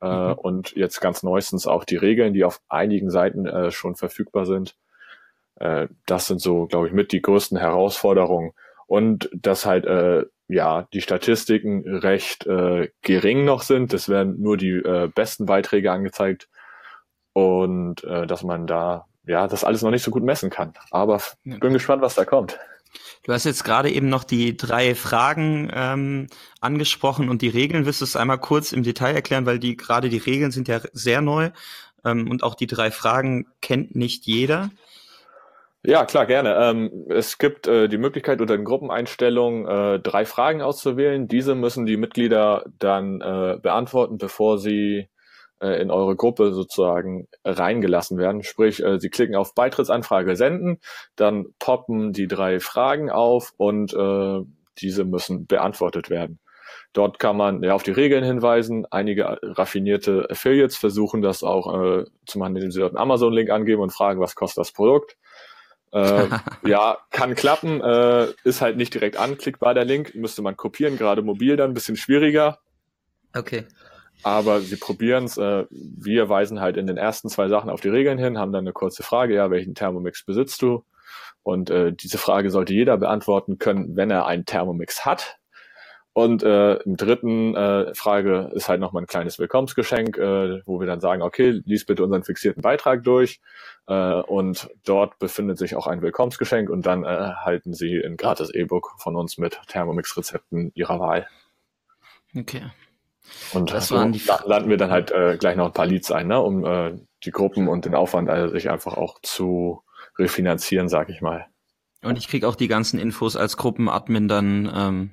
[0.00, 0.32] Äh, mhm.
[0.34, 4.76] Und jetzt ganz neuestens auch die Regeln, die auf einigen Seiten äh, schon verfügbar sind
[5.56, 8.52] äh, das sind so, glaube ich, mit die größten Herausforderungen.
[8.86, 13.94] Und dass halt, äh, ja, die Statistiken recht äh, gering noch sind.
[13.94, 16.48] Es werden nur die äh, besten Beiträge angezeigt.
[17.32, 20.74] Und äh, dass man da, ja, das alles noch nicht so gut messen kann.
[20.90, 22.58] Aber bin gespannt, was da kommt.
[23.24, 26.26] Du hast jetzt gerade eben noch die drei Fragen ähm,
[26.60, 27.86] angesprochen und die Regeln.
[27.86, 30.80] Willst du es einmal kurz im Detail erklären, weil die gerade die Regeln sind ja
[30.92, 31.50] sehr neu
[32.04, 34.70] ähm, und auch die drei Fragen kennt nicht jeder.
[35.86, 36.56] Ja, klar, gerne.
[36.56, 41.28] Ähm, es gibt äh, die Möglichkeit, unter den Gruppeneinstellungen äh, drei Fragen auszuwählen.
[41.28, 45.08] Diese müssen die Mitglieder dann äh, beantworten, bevor sie
[45.64, 48.42] äh, in eure Gruppe sozusagen reingelassen werden.
[48.42, 50.78] Sprich, äh, sie klicken auf Beitrittsanfrage senden,
[51.16, 54.40] dann poppen die drei Fragen auf und äh,
[54.78, 56.38] diese müssen beantwortet werden.
[56.92, 58.86] Dort kann man ja auf die Regeln hinweisen.
[58.90, 63.82] Einige raffinierte Affiliates versuchen das auch äh, zu machen, indem sie dort einen Amazon-Link angeben
[63.82, 65.16] und fragen, was kostet das Produkt.
[65.92, 66.28] Äh,
[66.66, 71.22] ja, kann klappen, äh, ist halt nicht direkt anklickbar der Link, müsste man kopieren, gerade
[71.22, 72.58] mobil dann ein bisschen schwieriger.
[73.34, 73.66] Okay.
[74.24, 75.36] Aber sie probieren es.
[75.36, 78.64] Äh, wir weisen halt in den ersten zwei Sachen auf die Regeln hin, haben dann
[78.64, 80.84] eine kurze Frage, ja, welchen Thermomix besitzt du?
[81.42, 85.38] Und äh, diese Frage sollte jeder beantworten können, wenn er einen Thermomix hat.
[86.14, 90.86] Und äh, im dritten äh, Frage ist halt nochmal ein kleines Willkommensgeschenk, äh, wo wir
[90.86, 93.40] dann sagen, okay, lies bitte unseren fixierten Beitrag durch.
[93.88, 98.48] Äh, und dort befindet sich auch ein Willkommensgeschenk und dann äh, erhalten Sie ein gratis
[98.54, 101.26] E-Book von uns mit Thermomix-Rezepten Ihrer Wahl.
[102.34, 102.62] Okay.
[103.52, 106.28] Und das so die landen wir dann halt äh, gleich noch ein paar Leads ein,
[106.28, 109.82] ne, um äh, die Gruppen und den Aufwand also sich einfach auch zu
[110.18, 111.46] refinanzieren, sag ich mal.
[112.02, 115.10] Und ich krieg auch die ganzen Infos als Gruppenadmin dann ähm,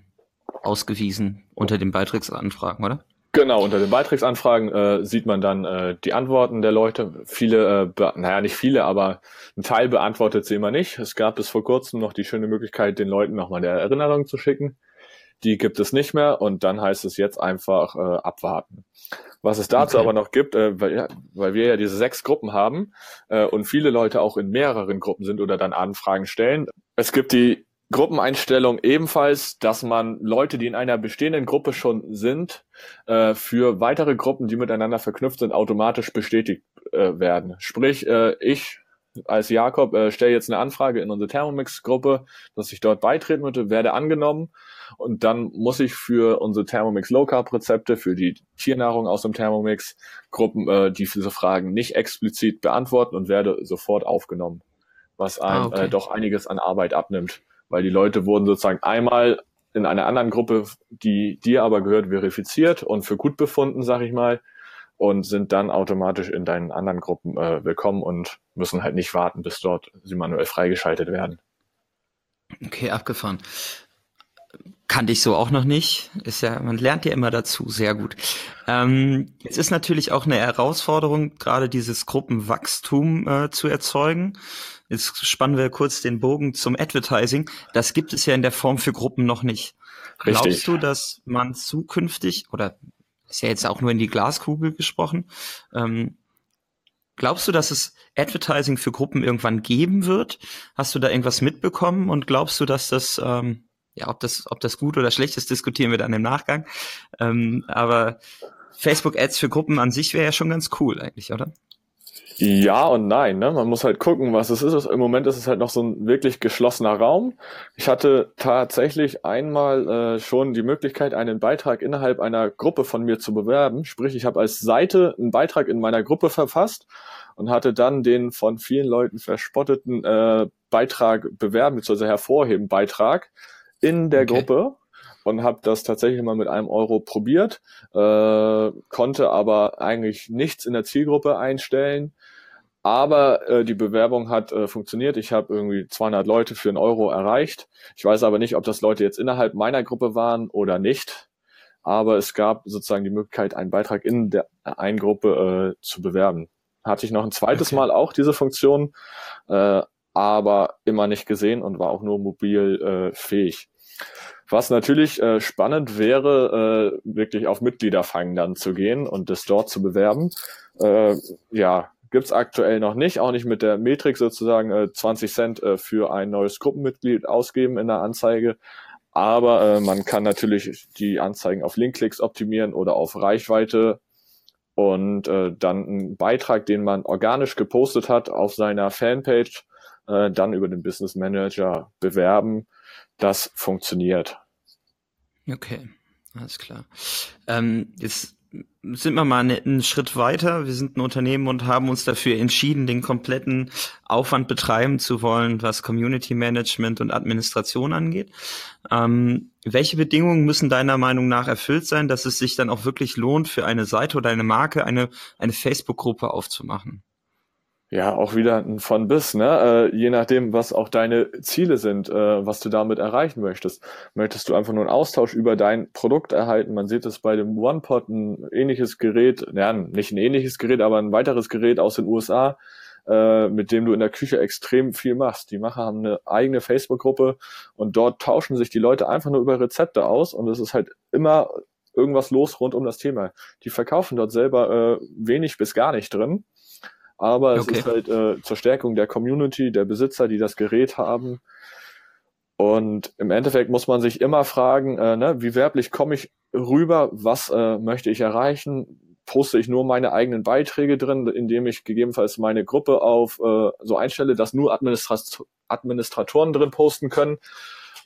[0.63, 3.05] ausgewiesen unter den Beitrittsanfragen, oder?
[3.33, 7.23] Genau, unter den Beitrittsanfragen äh, sieht man dann äh, die Antworten der Leute.
[7.25, 9.21] Viele, äh, naja, nicht viele, aber
[9.55, 10.99] ein Teil beantwortet sie immer nicht.
[10.99, 14.35] Es gab bis vor kurzem noch die schöne Möglichkeit, den Leuten nochmal eine Erinnerung zu
[14.35, 14.77] schicken.
[15.43, 18.85] Die gibt es nicht mehr und dann heißt es jetzt einfach äh, abwarten.
[19.41, 20.05] Was es dazu okay.
[20.05, 22.93] aber noch gibt, äh, weil, weil wir ja diese sechs Gruppen haben
[23.29, 26.67] äh, und viele Leute auch in mehreren Gruppen sind oder dann Anfragen stellen.
[26.95, 32.63] Es gibt die Gruppeneinstellung ebenfalls, dass man Leute, die in einer bestehenden Gruppe schon sind,
[33.05, 37.55] äh, für weitere Gruppen, die miteinander verknüpft sind, automatisch bestätigt äh, werden.
[37.59, 38.79] Sprich, äh, ich
[39.25, 43.69] als Jakob äh, stelle jetzt eine Anfrage in unsere Thermomix-Gruppe, dass ich dort beitreten würde,
[43.69, 44.51] werde angenommen.
[44.97, 49.33] Und dann muss ich für unsere Thermomix Low Carb Rezepte, für die Tiernahrung aus dem
[49.33, 49.97] Thermomix
[50.31, 54.61] Gruppen äh, diese Fragen nicht explizit beantworten und werde sofort aufgenommen,
[55.17, 55.85] was einem ah, okay.
[55.85, 57.41] äh, doch einiges an Arbeit abnimmt.
[57.69, 59.41] Weil die Leute wurden sozusagen einmal
[59.73, 64.11] in einer anderen Gruppe, die dir aber gehört, verifiziert und für gut befunden, sag ich
[64.11, 64.41] mal,
[65.01, 69.41] und sind dann automatisch in deinen anderen Gruppen äh, willkommen und müssen halt nicht warten,
[69.41, 71.39] bis dort sie manuell freigeschaltet werden.
[72.63, 73.39] Okay, abgefahren.
[74.87, 76.11] Kannte ich so auch noch nicht.
[76.23, 78.15] Ist ja, man lernt ja immer dazu, sehr gut.
[78.67, 84.37] Ähm, es ist natürlich auch eine Herausforderung, gerade dieses Gruppenwachstum äh, zu erzeugen.
[84.87, 87.49] Jetzt spannen wir kurz den Bogen zum Advertising.
[87.73, 89.73] Das gibt es ja in der Form für Gruppen noch nicht.
[90.23, 90.43] Richtig.
[90.43, 92.77] Glaubst du, dass man zukünftig, oder
[93.31, 95.29] ist ja jetzt auch nur in die Glaskugel gesprochen,
[95.73, 96.17] ähm,
[97.15, 100.39] glaubst du, dass es Advertising für Gruppen irgendwann geben wird?
[100.75, 104.59] Hast du da irgendwas mitbekommen und glaubst du, dass das, ähm, ja, ob das, ob
[104.59, 106.65] das gut oder schlecht ist, diskutieren wir dann im Nachgang.
[107.19, 108.19] Ähm, aber
[108.71, 111.53] Facebook Ads für Gruppen an sich wäre ja schon ganz cool eigentlich, oder?
[112.41, 113.51] Ja und nein, ne?
[113.51, 114.85] Man muss halt gucken, was es ist.
[114.85, 117.37] Im Moment ist es halt noch so ein wirklich geschlossener Raum.
[117.75, 123.19] Ich hatte tatsächlich einmal äh, schon die Möglichkeit, einen Beitrag innerhalb einer Gruppe von mir
[123.19, 123.85] zu bewerben.
[123.85, 126.87] Sprich, ich habe als Seite einen Beitrag in meiner Gruppe verfasst
[127.35, 132.07] und hatte dann den von vielen Leuten verspotteten äh, Beitrag bewerben, bzw.
[132.07, 133.29] hervorheben Beitrag
[133.81, 134.33] in der okay.
[134.33, 134.75] Gruppe
[135.23, 137.61] und habe das tatsächlich mal mit einem Euro probiert,
[137.93, 142.13] äh, konnte aber eigentlich nichts in der Zielgruppe einstellen
[142.83, 145.17] aber äh, die Bewerbung hat äh, funktioniert.
[145.17, 147.67] Ich habe irgendwie 200 Leute für einen Euro erreicht.
[147.95, 151.29] Ich weiß aber nicht, ob das Leute jetzt innerhalb meiner Gruppe waren oder nicht.
[151.83, 156.49] Aber es gab sozusagen die Möglichkeit, einen Beitrag in der einen Gruppe äh, zu bewerben.
[156.83, 157.75] hatte ich noch ein zweites okay.
[157.75, 158.93] Mal auch diese Funktion,
[159.47, 159.81] äh,
[160.13, 163.69] aber immer nicht gesehen und war auch nur mobil äh, fähig.
[164.49, 169.69] Was natürlich äh, spannend wäre, äh, wirklich auf Mitgliederfang dann zu gehen und das dort
[169.69, 170.29] zu bewerben.
[170.79, 171.15] Äh,
[171.51, 175.77] ja, gibt's aktuell noch nicht, auch nicht mit der Metrik sozusagen äh, 20 Cent äh,
[175.77, 178.57] für ein neues Gruppenmitglied ausgeben in der Anzeige.
[179.11, 183.99] Aber äh, man kann natürlich die Anzeigen auf Linkklicks optimieren oder auf Reichweite
[184.75, 189.65] und äh, dann einen Beitrag, den man organisch gepostet hat auf seiner Fanpage,
[190.07, 192.67] äh, dann über den Business Manager bewerben.
[193.17, 194.37] Das funktioniert.
[195.49, 195.89] Okay,
[196.33, 196.85] alles klar.
[197.47, 198.37] Ähm, jetzt
[198.83, 200.65] sind wir mal einen Schritt weiter.
[200.65, 203.71] Wir sind ein Unternehmen und haben uns dafür entschieden, den kompletten
[204.05, 208.31] Aufwand betreiben zu wollen, was Community Management und Administration angeht.
[208.89, 213.17] Ähm, welche Bedingungen müssen deiner Meinung nach erfüllt sein, dass es sich dann auch wirklich
[213.17, 217.03] lohnt, für eine Seite oder eine Marke eine, eine Facebook-Gruppe aufzumachen?
[217.93, 219.89] Ja, auch wieder ein von bis, ne?
[219.91, 223.83] Äh, je nachdem, was auch deine Ziele sind, äh, was du damit erreichen möchtest.
[224.13, 226.73] Möchtest du einfach nur einen Austausch über dein Produkt erhalten?
[226.73, 230.99] Man sieht es bei dem OnePod, ein ähnliches Gerät, ja, nicht ein ähnliches Gerät, aber
[230.99, 232.57] ein weiteres Gerät aus den USA,
[233.09, 235.51] äh, mit dem du in der Küche extrem viel machst.
[235.51, 237.35] Die Macher haben eine eigene Facebook-Gruppe
[237.75, 240.91] und dort tauschen sich die Leute einfach nur über Rezepte aus und es ist halt
[241.11, 241.49] immer
[241.93, 243.33] irgendwas los rund um das Thema.
[243.63, 246.45] Die verkaufen dort selber äh, wenig bis gar nicht drin
[247.21, 247.77] aber es okay.
[247.77, 251.39] ist halt äh, zur Stärkung der Community, der Besitzer, die das Gerät haben.
[252.57, 257.09] Und im Endeffekt muss man sich immer fragen, äh, ne, wie werblich komme ich rüber,
[257.11, 259.19] was äh, möchte ich erreichen?
[259.27, 263.97] Poste ich nur meine eigenen Beiträge drin, indem ich gegebenenfalls meine Gruppe auf äh, so
[263.97, 267.37] einstelle, dass nur Administrat Administratoren drin posten können?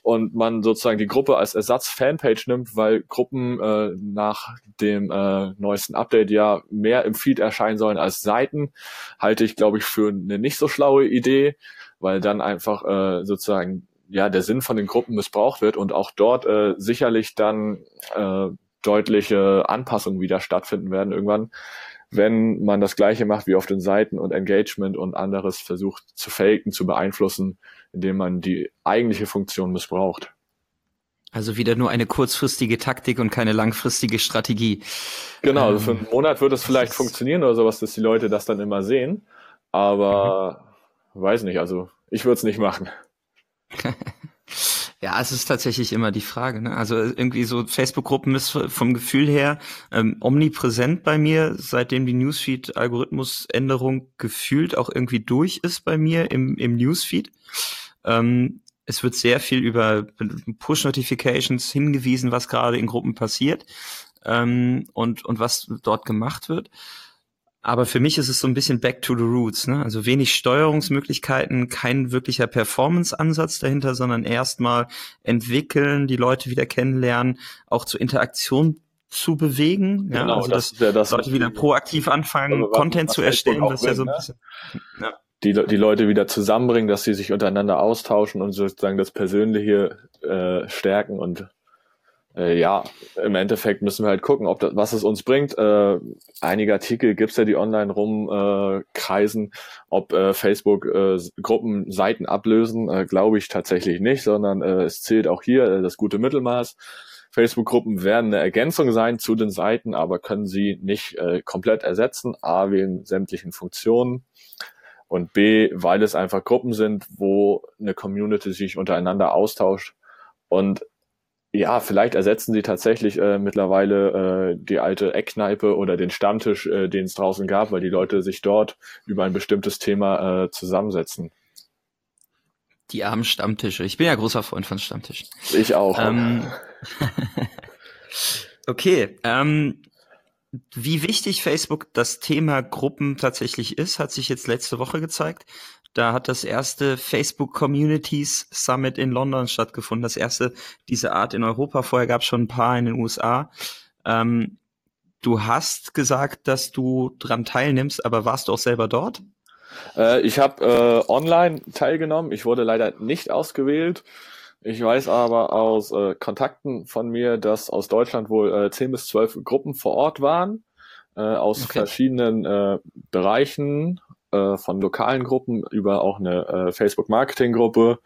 [0.06, 5.96] Und man sozusagen die Gruppe als Ersatz-Fanpage nimmt, weil Gruppen äh, nach dem äh, neuesten
[5.96, 8.72] Update ja mehr im Feed erscheinen sollen als Seiten,
[9.18, 11.56] halte ich, glaube ich, für eine nicht so schlaue Idee,
[11.98, 16.12] weil dann einfach äh, sozusagen ja der Sinn von den Gruppen missbraucht wird und auch
[16.14, 17.78] dort äh, sicherlich dann
[18.14, 18.46] äh,
[18.82, 21.50] deutliche Anpassungen wieder stattfinden werden irgendwann,
[22.10, 26.30] wenn man das gleiche macht wie auf den Seiten und Engagement und anderes versucht zu
[26.30, 27.58] faken, zu beeinflussen,
[27.92, 30.32] indem man die eigentliche Funktion missbraucht.
[31.32, 34.82] Also wieder nur eine kurzfristige Taktik und keine langfristige Strategie.
[35.42, 38.30] Genau, also für einen ähm, Monat wird es vielleicht funktionieren oder sowas, dass die Leute
[38.30, 39.26] das dann immer sehen.
[39.72, 40.64] Aber
[41.14, 41.20] mhm.
[41.20, 42.88] weiß nicht, also ich würde es nicht machen.
[45.02, 46.62] Ja, es ist tatsächlich immer die Frage.
[46.62, 46.74] Ne?
[46.74, 49.58] Also irgendwie so Facebook-Gruppen ist vom Gefühl her
[49.92, 56.56] ähm, omnipräsent bei mir, seitdem die Newsfeed-Algorithmusänderung gefühlt auch irgendwie durch ist bei mir im,
[56.56, 57.30] im Newsfeed.
[58.04, 60.06] Ähm, es wird sehr viel über
[60.58, 63.66] Push-Notifications hingewiesen, was gerade in Gruppen passiert
[64.24, 66.70] ähm, und, und was dort gemacht wird.
[67.66, 69.82] Aber für mich ist es so ein bisschen back to the roots, ne?
[69.82, 74.86] Also wenig Steuerungsmöglichkeiten, kein wirklicher Performance-Ansatz dahinter, sondern erstmal
[75.24, 80.12] entwickeln, die Leute wieder kennenlernen, auch zur Interaktion zu bewegen.
[80.12, 80.22] Ja?
[80.22, 83.86] Genau, also das, dass das Leute wieder proaktiv anfangen, also, Content zu erstellen, das ist
[83.86, 84.14] ja so ein ne?
[84.16, 84.36] bisschen.
[85.00, 85.14] Ja.
[85.42, 90.68] Die, die Leute wieder zusammenbringen, dass sie sich untereinander austauschen und sozusagen das Persönliche äh,
[90.68, 91.48] stärken und
[92.36, 92.84] äh, ja,
[93.22, 95.56] im Endeffekt müssen wir halt gucken, ob das, was es uns bringt.
[95.56, 95.98] Äh,
[96.40, 99.56] einige Artikel gibt's ja, die online rumkreisen, äh,
[99.88, 105.00] ob äh, Facebook äh, Gruppen Seiten ablösen, äh, glaube ich tatsächlich nicht, sondern äh, es
[105.00, 106.76] zählt auch hier äh, das gute Mittelmaß.
[107.30, 112.34] Facebook-Gruppen werden eine Ergänzung sein zu den Seiten, aber können sie nicht äh, komplett ersetzen.
[112.40, 114.24] A, wegen sämtlichen Funktionen
[115.08, 119.94] und B, weil es einfach Gruppen sind, wo eine Community sich untereinander austauscht
[120.48, 120.84] und
[121.56, 126.88] ja, vielleicht ersetzen sie tatsächlich äh, mittlerweile äh, die alte Eckkneipe oder den Stammtisch, äh,
[126.88, 131.32] den es draußen gab, weil die Leute sich dort über ein bestimmtes Thema äh, zusammensetzen.
[132.90, 133.84] Die armen Stammtische.
[133.84, 135.28] Ich bin ja großer Freund von Stammtischen.
[135.54, 135.98] Ich auch.
[135.98, 136.46] Ähm,
[138.66, 139.16] okay.
[139.24, 139.82] Ähm,
[140.74, 145.44] wie wichtig Facebook das Thema Gruppen tatsächlich ist, hat sich jetzt letzte Woche gezeigt.
[145.96, 150.02] Da hat das erste Facebook Communities Summit in London stattgefunden.
[150.02, 150.52] Das erste
[150.90, 151.80] dieser Art in Europa.
[151.80, 153.50] Vorher gab es schon ein paar in den USA.
[154.04, 154.58] Ähm,
[155.22, 159.22] du hast gesagt, dass du dran teilnimmst, aber warst du auch selber dort?
[159.96, 162.30] Äh, ich habe äh, online teilgenommen.
[162.30, 164.04] Ich wurde leider nicht ausgewählt.
[164.60, 169.06] Ich weiß aber aus äh, Kontakten von mir, dass aus Deutschland wohl äh, 10 bis
[169.06, 170.62] 12 Gruppen vor Ort waren,
[171.16, 171.78] äh, aus okay.
[171.78, 172.80] verschiedenen äh,
[173.10, 173.98] Bereichen
[174.36, 177.98] äh, von lokalen Gruppen über auch eine äh, Facebook-Marketing-Gruppe.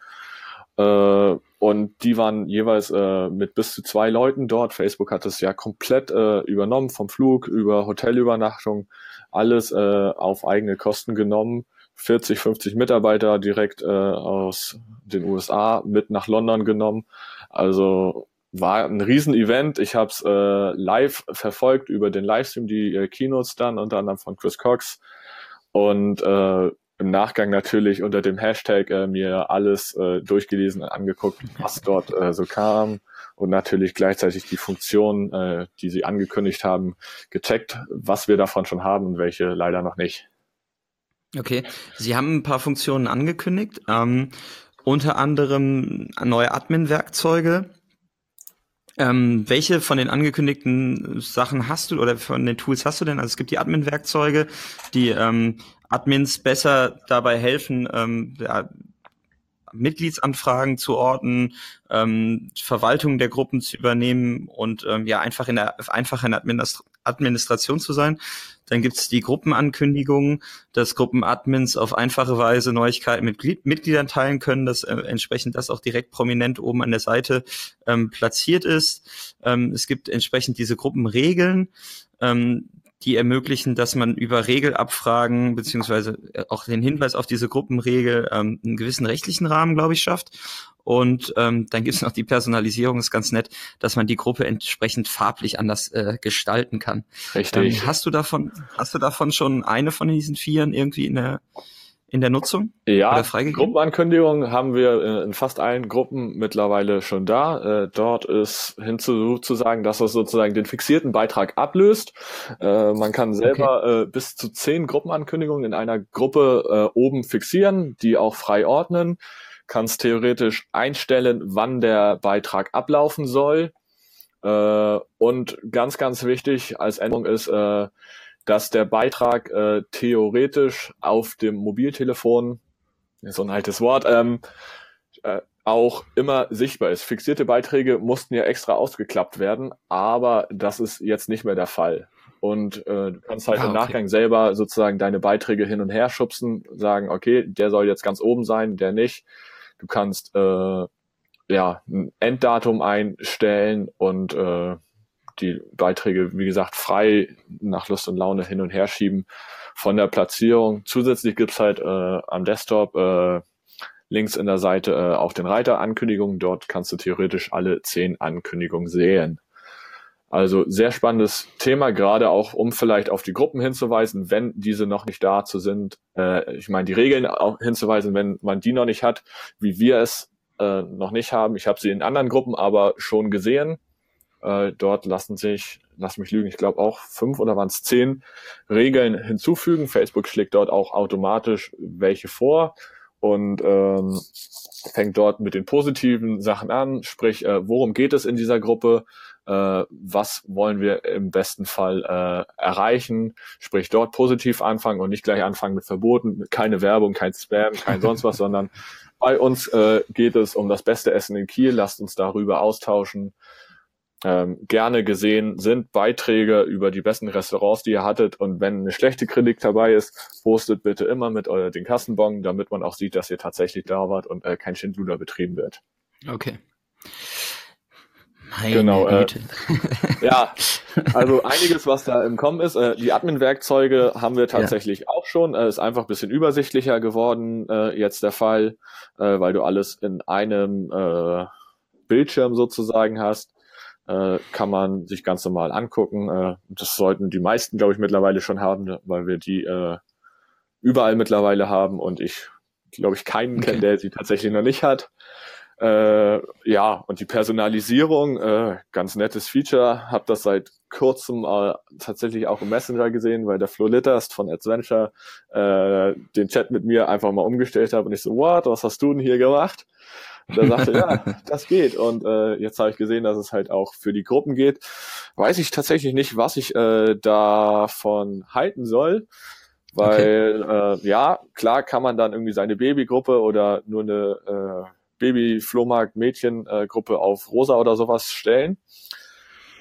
[0.77, 4.73] Äh, und die waren jeweils äh, mit bis zu zwei Leuten dort.
[4.73, 8.87] Facebook hat es ja komplett äh, übernommen, vom Flug über Hotelübernachtung,
[9.31, 11.65] alles äh, auf eigene Kosten genommen.
[11.95, 17.05] 40, 50 Mitarbeiter direkt aus den USA mit nach London genommen.
[17.49, 19.79] Also war ein Riesen-Event.
[19.79, 24.17] Ich habe es äh, live verfolgt über den Livestream, die äh, Keynotes dann unter anderem
[24.17, 24.99] von Chris Cox.
[25.71, 31.41] Und äh, im Nachgang natürlich unter dem Hashtag äh, mir alles äh, durchgelesen und angeguckt,
[31.57, 32.99] was dort äh, so kam
[33.35, 36.95] und natürlich gleichzeitig die Funktionen, äh, die sie angekündigt haben,
[37.31, 40.29] gecheckt, was wir davon schon haben und welche leider noch nicht.
[41.37, 41.63] Okay,
[41.97, 44.29] Sie haben ein paar Funktionen angekündigt, ähm,
[44.83, 47.69] unter anderem neue Admin-Werkzeuge.
[49.01, 53.17] Ähm, welche von den angekündigten Sachen hast du oder von den Tools hast du denn?
[53.17, 54.45] Also es gibt die Admin-Werkzeuge,
[54.93, 55.57] die ähm,
[55.89, 58.69] Admins besser dabei helfen, ähm, ja,
[59.73, 61.53] Mitgliedsanfragen zu orten,
[61.89, 67.79] ähm, Verwaltung der Gruppen zu übernehmen und ähm, ja einfach in der einfachen Administ Administration
[67.79, 68.19] zu sein.
[68.67, 74.83] Dann gibt's die Gruppenankündigungen, dass Gruppenadmins auf einfache Weise Neuigkeiten mit Mitgliedern teilen können, dass
[74.83, 77.43] äh, entsprechend das auch direkt prominent oben an der Seite
[77.87, 79.35] ähm, platziert ist.
[79.43, 81.69] Ähm, es gibt entsprechend diese Gruppenregeln.
[82.21, 82.69] Ähm,
[83.03, 88.59] die ermöglichen, dass man über Regelabfragen beziehungsweise äh, auch den Hinweis auf diese Gruppenregel ähm,
[88.63, 90.37] einen gewissen rechtlichen Rahmen, glaube ich, schafft.
[90.83, 94.45] Und ähm, dann gibt es noch die Personalisierung, ist ganz nett, dass man die Gruppe
[94.45, 97.03] entsprechend farblich anders äh, gestalten kann.
[97.35, 97.81] Richtig.
[97.81, 101.41] Ähm, hast du davon, hast du davon schon eine von diesen Vieren irgendwie in der
[102.11, 102.73] in der Nutzung?
[102.85, 107.83] Ja, Gruppenankündigungen haben wir äh, in fast allen Gruppen mittlerweile schon da.
[107.83, 112.11] Äh, dort ist hinzu zu sagen, dass das sozusagen den fixierten Beitrag ablöst.
[112.59, 114.11] Äh, man kann selber okay.
[114.11, 119.17] bis zu zehn Gruppenankündigungen in einer Gruppe oben fixieren, die auch frei ordnen.
[119.67, 123.71] Kannst theoretisch einstellen, wann der Beitrag ablaufen soll.
[124.41, 127.49] Und ganz, ganz wichtig als Änderung ist,
[128.45, 132.59] dass der Beitrag äh, theoretisch auf dem Mobiltelefon,
[133.21, 134.39] so ein altes Wort, ähm,
[135.23, 137.03] äh, auch immer sichtbar ist.
[137.03, 142.07] Fixierte Beiträge mussten ja extra ausgeklappt werden, aber das ist jetzt nicht mehr der Fall.
[142.39, 146.09] Und äh, du kannst halt ah, im Nachgang selber sozusagen deine Beiträge hin und her
[146.09, 149.25] schubsen, sagen, okay, der soll jetzt ganz oben sein, der nicht.
[149.77, 150.85] Du kannst äh,
[151.47, 154.75] ja ein Enddatum einstellen und äh,
[155.41, 159.25] die Beiträge, wie gesagt, frei nach Lust und Laune hin und her schieben
[159.75, 160.83] von der Platzierung.
[160.85, 161.83] Zusätzlich gibt's halt äh,
[162.27, 163.41] am Desktop äh,
[164.09, 166.37] links in der Seite äh, auch den Reiter Ankündigungen.
[166.39, 169.39] Dort kannst du theoretisch alle zehn Ankündigungen sehen.
[170.29, 175.05] Also sehr spannendes Thema, gerade auch um vielleicht auf die Gruppen hinzuweisen, wenn diese noch
[175.05, 175.97] nicht dazu sind.
[176.17, 179.23] Äh, ich meine, die Regeln auch hinzuweisen, wenn man die noch nicht hat,
[179.59, 181.57] wie wir es äh, noch nicht haben.
[181.57, 183.77] Ich habe sie in anderen Gruppen aber schon gesehen.
[184.41, 188.23] Äh, dort lassen sich, lass mich lügen, ich glaube auch fünf oder waren es zehn
[188.69, 189.87] Regeln hinzufügen.
[189.87, 192.75] Facebook schlägt dort auch automatisch welche vor
[193.19, 194.19] und ähm,
[194.93, 199.05] fängt dort mit den positiven Sachen an, sprich, äh, worum geht es in dieser Gruppe,
[199.45, 205.23] äh, was wollen wir im besten Fall äh, erreichen, sprich dort positiv anfangen und nicht
[205.23, 208.71] gleich anfangen mit Verboten, keine Werbung, kein Spam, kein sonst was, sondern
[209.19, 213.33] bei uns äh, geht es um das beste Essen in Kiel, lasst uns darüber austauschen
[214.23, 218.35] ähm, gerne gesehen sind Beiträge über die besten Restaurants, die ihr hattet.
[218.39, 222.71] Und wenn eine schlechte Kritik dabei ist, postet bitte immer mit euer, den Kassenbon, damit
[222.71, 225.81] man auch sieht, dass ihr tatsächlich da wart und äh, kein Schindluder betrieben wird.
[226.29, 226.59] Okay.
[228.59, 229.07] Meine genau.
[229.07, 229.25] Äh,
[230.21, 230.53] ja,
[231.13, 232.75] also einiges, was da im Kommen ist.
[232.75, 235.07] Äh, die Admin-Werkzeuge haben wir tatsächlich ja.
[235.07, 235.55] auch schon.
[235.55, 238.77] Äh, ist einfach ein bisschen übersichtlicher geworden äh, jetzt der Fall,
[239.17, 241.45] äh, weil du alles in einem äh,
[242.07, 243.50] Bildschirm sozusagen hast
[244.07, 246.29] äh, kann man sich ganz normal angucken.
[246.29, 249.97] Äh, das sollten die meisten, glaube ich, mittlerweile schon haben, weil wir die äh,
[250.81, 252.49] überall mittlerweile haben und ich,
[252.91, 253.67] glaube ich, keinen okay.
[253.67, 255.11] kenne, der sie tatsächlich noch nicht hat.
[255.81, 262.45] Äh, ja, und die Personalisierung, äh, ganz nettes Feature, habe das seit kurzem äh, tatsächlich
[262.45, 265.11] auch im Messenger gesehen, weil der Flo Litterst von Adventure
[265.49, 269.01] äh, den Chat mit mir einfach mal umgestellt hat und ich so, what, was hast
[269.01, 269.87] du denn hier gemacht?
[270.51, 271.95] Und er sagte, ja, das geht.
[271.95, 274.79] Und äh, jetzt habe ich gesehen, dass es halt auch für die Gruppen geht.
[275.35, 279.27] Weiß ich tatsächlich nicht, was ich äh, davon halten soll.
[279.93, 281.03] Weil, okay.
[281.03, 284.83] äh, ja, klar kann man dann irgendwie seine Babygruppe oder nur eine äh,
[285.19, 288.77] Baby-Flohmarkt-Mädchen-Gruppe auf rosa oder sowas stellen.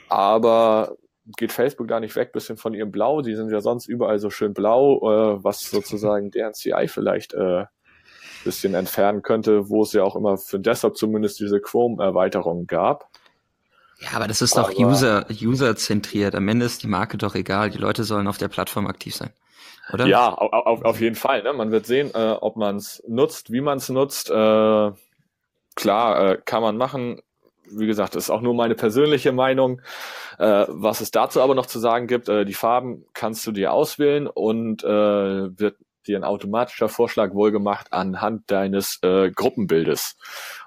[0.09, 0.97] Aber
[1.37, 3.23] geht Facebook da nicht weg, bisschen von ihrem Blau?
[3.23, 7.67] Die sind ja sonst überall so schön blau, äh, was sozusagen deren CI vielleicht äh,
[8.45, 13.09] bisschen entfernen könnte, wo es ja auch immer für Desktop zumindest diese Chrome-Erweiterung gab.
[14.01, 16.35] Ja, aber das ist doch User, User-zentriert.
[16.35, 17.71] Am Ende ist die Marke doch egal.
[17.71, 19.31] Die Leute sollen auf der Plattform aktiv sein.
[19.93, 20.07] Oder?
[20.07, 21.43] Ja, auf, auf jeden Fall.
[21.43, 21.53] Ne?
[21.53, 24.31] Man wird sehen, äh, ob man es nutzt, wie man es nutzt.
[24.31, 24.93] Äh,
[25.75, 27.21] klar, äh, kann man machen.
[27.73, 29.83] Wie gesagt, das ist auch nur meine persönliche Meinung.
[30.39, 33.73] Äh, was es dazu aber noch zu sagen gibt, äh, die Farben kannst du dir
[33.73, 35.77] auswählen und äh, wird
[36.07, 40.17] dir ein automatischer Vorschlag wohlgemacht anhand deines äh, Gruppenbildes.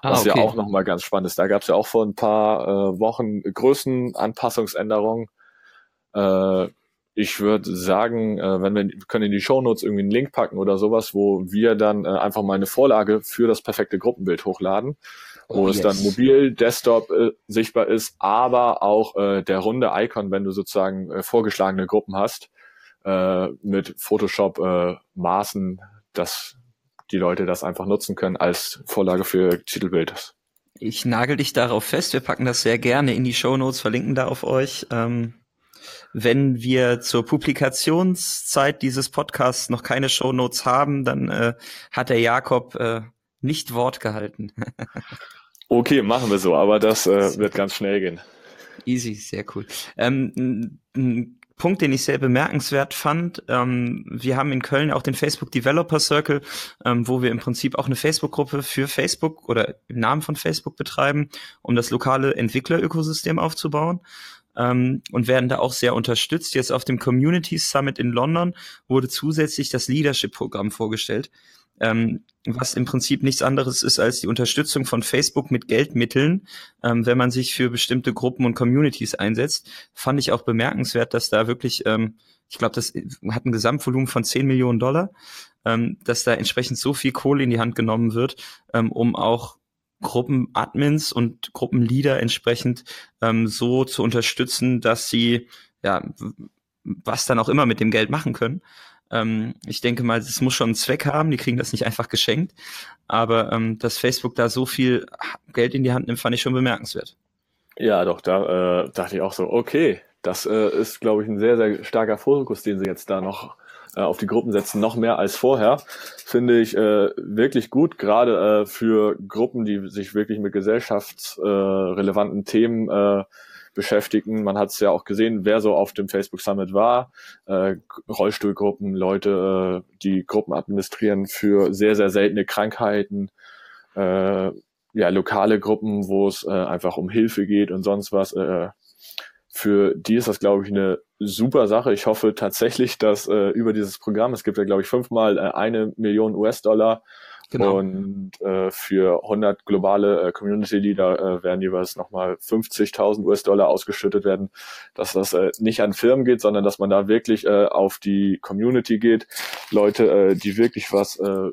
[0.02, 0.38] Ah, was okay.
[0.38, 1.38] ja auch nochmal ganz spannend ist.
[1.38, 5.26] Da gab es ja auch vor ein paar äh, Wochen Größenanpassungsänderungen.
[6.14, 6.68] Äh,
[7.14, 10.78] ich würde sagen, äh, wenn wir, können in die Shownotes irgendwie einen Link packen oder
[10.78, 14.96] sowas, wo wir dann äh, einfach mal eine Vorlage für das perfekte Gruppenbild hochladen,
[15.48, 15.76] oh, wo yes.
[15.76, 20.50] es dann mobil, Desktop äh, sichtbar ist, aber auch äh, der runde Icon, wenn du
[20.50, 22.50] sozusagen äh, vorgeschlagene Gruppen hast,
[23.04, 25.80] äh, mit Photoshop äh, Maßen,
[26.12, 26.56] dass
[27.10, 30.34] die Leute das einfach nutzen können als Vorlage für Titelbild.
[30.78, 32.12] Ich nagel dich darauf fest.
[32.12, 34.86] Wir packen das sehr gerne in die Show Notes, verlinken da auf euch.
[34.90, 35.34] Ähm,
[36.12, 41.54] wenn wir zur Publikationszeit dieses Podcasts noch keine Show Notes haben, dann äh,
[41.92, 43.02] hat der Jakob äh,
[43.40, 44.52] nicht Wort gehalten.
[45.68, 48.20] okay, machen wir so, aber das äh, wird ganz schnell gehen.
[48.86, 49.66] Easy, sehr cool.
[49.96, 50.80] Ähm,
[51.56, 53.42] Punkt, den ich sehr bemerkenswert fand.
[53.48, 56.40] Ähm, wir haben in Köln auch den Facebook Developer Circle,
[56.84, 60.76] ähm, wo wir im Prinzip auch eine Facebook-Gruppe für Facebook oder im Namen von Facebook
[60.76, 61.28] betreiben,
[61.62, 64.00] um das lokale Entwicklerökosystem aufzubauen.
[64.56, 66.54] Ähm, und werden da auch sehr unterstützt.
[66.54, 68.54] Jetzt auf dem Community Summit in London
[68.86, 71.30] wurde zusätzlich das Leadership-Programm vorgestellt
[71.80, 76.46] ähm, was im Prinzip nichts anderes ist als die Unterstützung von Facebook mit Geldmitteln,
[76.82, 79.70] ähm, wenn man sich für bestimmte Gruppen und Communities einsetzt.
[79.94, 82.18] Fand ich auch bemerkenswert, dass da wirklich, ähm,
[82.48, 82.92] ich glaube, das
[83.30, 85.10] hat ein Gesamtvolumen von 10 Millionen Dollar,
[85.64, 88.36] ähm, dass da entsprechend so viel Kohle in die Hand genommen wird,
[88.74, 89.56] ähm, um auch
[90.02, 92.84] Gruppenadmins und Gruppenleader entsprechend
[93.22, 95.48] ähm, so zu unterstützen, dass sie
[95.82, 96.02] ja
[96.84, 98.60] was dann auch immer mit dem Geld machen können.
[99.10, 102.08] Ähm, ich denke mal, es muss schon einen Zweck haben, die kriegen das nicht einfach
[102.08, 102.54] geschenkt.
[103.06, 105.06] Aber ähm, dass Facebook da so viel
[105.52, 107.16] Geld in die Hand nimmt, fand ich schon bemerkenswert.
[107.76, 111.38] Ja, doch, da äh, dachte ich auch so, okay, das äh, ist, glaube ich, ein
[111.38, 113.56] sehr, sehr starker Fokus, den sie jetzt da noch
[113.96, 115.80] äh, auf die Gruppen setzen, noch mehr als vorher.
[116.24, 122.44] Finde ich äh, wirklich gut, gerade äh, für Gruppen, die sich wirklich mit gesellschaftsrelevanten äh,
[122.44, 123.24] Themen äh,
[123.74, 124.44] beschäftigen.
[124.44, 127.12] Man hat es ja auch gesehen, wer so auf dem Facebook Summit war.
[127.46, 127.76] Äh,
[128.08, 133.30] Rollstuhlgruppen, Leute, äh, die Gruppen administrieren für sehr, sehr seltene Krankheiten.
[133.94, 134.50] Äh,
[134.94, 138.32] ja, lokale Gruppen, wo es äh, einfach um Hilfe geht und sonst was.
[138.32, 138.68] Äh,
[139.56, 141.92] für die ist das, glaube ich, eine super Sache.
[141.92, 145.40] Ich hoffe tatsächlich, dass äh, über dieses Programm, es gibt ja, glaube ich, fünfmal äh,
[145.40, 147.02] eine Million US-Dollar
[147.54, 147.78] Genau.
[147.78, 154.24] Und äh, für 100 globale äh, Community Leader äh, werden jeweils nochmal 50.000 US-Dollar ausgeschüttet
[154.24, 154.50] werden,
[154.94, 158.40] dass das äh, nicht an Firmen geht, sondern dass man da wirklich äh, auf die
[158.42, 159.28] Community geht.
[159.70, 161.50] Leute, äh, die wirklich was äh,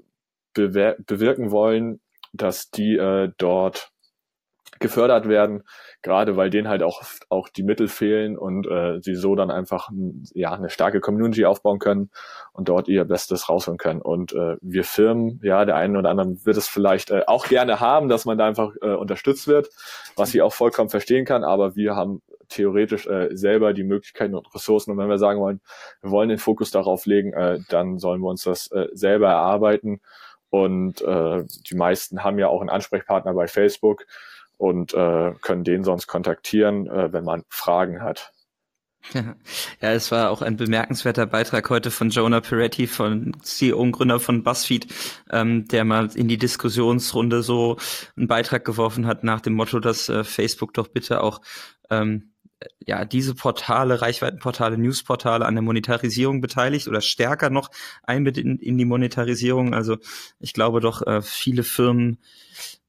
[0.54, 2.00] bewirken wollen,
[2.34, 3.91] dass die äh, dort
[4.82, 5.64] gefördert werden,
[6.02, 9.90] gerade weil denen halt auch auch die Mittel fehlen und äh, sie so dann einfach
[10.34, 12.10] ja eine starke Community aufbauen können
[12.52, 14.02] und dort ihr Bestes rausholen können.
[14.02, 17.80] Und äh, wir Firmen, ja, der eine oder andere wird es vielleicht äh, auch gerne
[17.80, 19.70] haben, dass man da einfach äh, unterstützt wird,
[20.16, 22.22] was ich auch vollkommen verstehen kann, aber wir haben
[22.52, 24.92] theoretisch äh, selber die Möglichkeiten und Ressourcen.
[24.92, 25.62] Und wenn wir sagen wollen,
[26.02, 30.02] wir wollen den Fokus darauf legen, äh, dann sollen wir uns das äh, selber erarbeiten.
[30.50, 34.06] Und äh, die meisten haben ja auch einen Ansprechpartner bei Facebook,
[34.62, 38.32] und äh, können den sonst kontaktieren, äh, wenn man Fragen hat.
[39.82, 44.20] Ja, es war auch ein bemerkenswerter Beitrag heute von Jonah Peretti, von CEO und Gründer
[44.20, 44.86] von BuzzFeed,
[45.32, 47.78] ähm, der mal in die Diskussionsrunde so
[48.16, 51.42] einen Beitrag geworfen hat nach dem Motto, dass äh, Facebook doch bitte auch
[51.90, 52.34] ähm,
[52.86, 57.72] ja diese Portale, Reichweitenportale, Newsportale an der Monetarisierung beteiligt oder stärker noch
[58.04, 59.74] einbettet in, in die Monetarisierung.
[59.74, 59.98] Also
[60.40, 62.20] ich glaube doch, äh, viele Firmen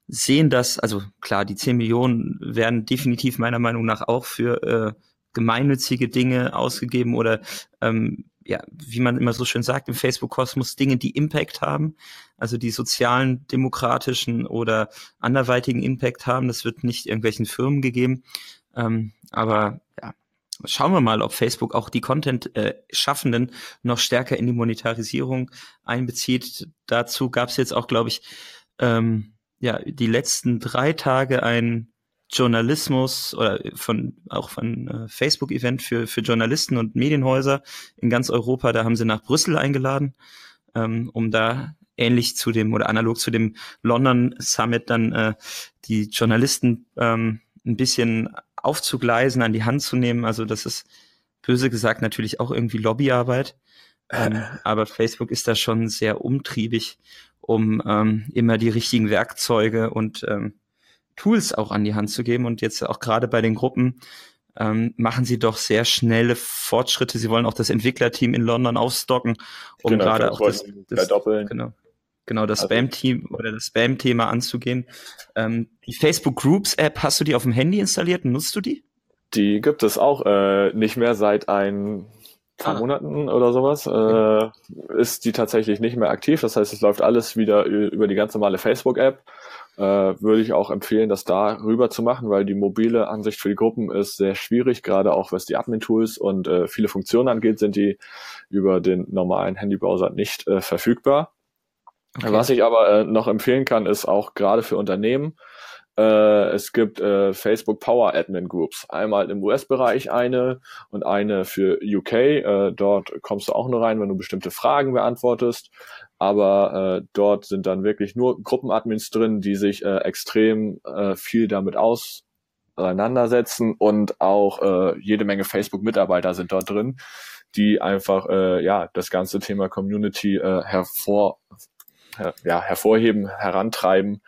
[0.09, 4.92] sehen das, also klar, die 10 Millionen werden definitiv meiner Meinung nach auch für äh,
[5.32, 7.40] gemeinnützige Dinge ausgegeben oder
[7.80, 11.96] ähm, ja, wie man immer so schön sagt im Facebook-Kosmos, Dinge, die Impact haben,
[12.36, 14.88] also die sozialen, demokratischen oder
[15.20, 16.48] anderweitigen Impact haben.
[16.48, 18.24] Das wird nicht irgendwelchen Firmen gegeben.
[18.74, 20.14] Ähm, aber ja,
[20.64, 25.50] schauen wir mal, ob Facebook auch die Content-Schaffenden äh, noch stärker in die Monetarisierung
[25.84, 26.68] einbezieht.
[26.86, 28.22] Dazu gab es jetzt auch, glaube ich,
[28.78, 31.89] ähm, ja die letzten drei Tage ein
[32.31, 37.63] Journalismus oder von auch von äh, Facebook-Event für für Journalisten und Medienhäuser
[37.97, 38.73] in ganz Europa.
[38.73, 40.15] Da haben sie nach Brüssel eingeladen.
[40.75, 45.35] ähm, um da ähnlich zu dem oder analog zu dem London Summit dann äh,
[45.85, 50.25] die Journalisten ähm, ein bisschen aufzugleisen, an die Hand zu nehmen.
[50.25, 50.87] Also das ist
[51.43, 53.57] böse gesagt natürlich auch irgendwie Lobbyarbeit.
[54.11, 56.99] Ähm, aber Facebook ist da schon sehr umtriebig,
[57.43, 60.55] um ähm, immer die richtigen Werkzeuge und ähm,
[61.16, 62.47] Tools auch an die Hand zu geben.
[62.47, 64.01] Und jetzt auch gerade bei den Gruppen
[64.57, 67.18] ähm, machen sie doch sehr schnelle Fortschritte.
[67.18, 69.36] Sie wollen auch das Entwicklerteam in London aufstocken,
[69.82, 71.72] um genau, gerade auch das, das genau,
[72.26, 74.86] genau das also, Spam-Team oder das Spam-Thema anzugehen.
[75.34, 78.24] Ähm, die Facebook Groups App, hast du die auf dem Handy installiert?
[78.24, 78.84] Nutzt du die?
[79.34, 82.07] Die gibt es auch äh, nicht mehr seit ein
[82.59, 82.78] paar ah.
[82.78, 83.86] Monaten oder sowas.
[83.86, 86.40] Äh, ist die tatsächlich nicht mehr aktiv.
[86.40, 89.22] Das heißt, es läuft alles wieder über die ganz normale Facebook-App
[89.76, 93.48] äh, würde ich auch empfehlen, das da rüber zu machen, weil die mobile Ansicht für
[93.48, 97.59] die Gruppen ist sehr schwierig, gerade auch was die Admin-Tools und äh, viele Funktionen angeht,
[97.59, 97.98] sind die
[98.50, 101.32] über den normalen Handybrowser nicht äh, verfügbar.
[102.18, 102.32] Okay.
[102.32, 105.36] Was ich aber äh, noch empfehlen kann, ist auch gerade für Unternehmen,
[105.99, 108.86] äh, es gibt äh, Facebook Power Admin Groups.
[108.88, 112.12] Einmal im US-Bereich eine und eine für UK.
[112.12, 115.70] Äh, dort kommst du auch nur rein, wenn du bestimmte Fragen beantwortest
[116.22, 121.49] aber äh, dort sind dann wirklich nur Gruppenadmins drin, die sich äh, extrem äh, viel
[121.49, 126.97] damit auseinandersetzen und auch äh, jede Menge Facebook-Mitarbeiter sind dort drin,
[127.57, 131.40] die einfach äh, ja das ganze Thema Community äh, hervor
[132.16, 134.22] her, ja, hervorheben, herantreiben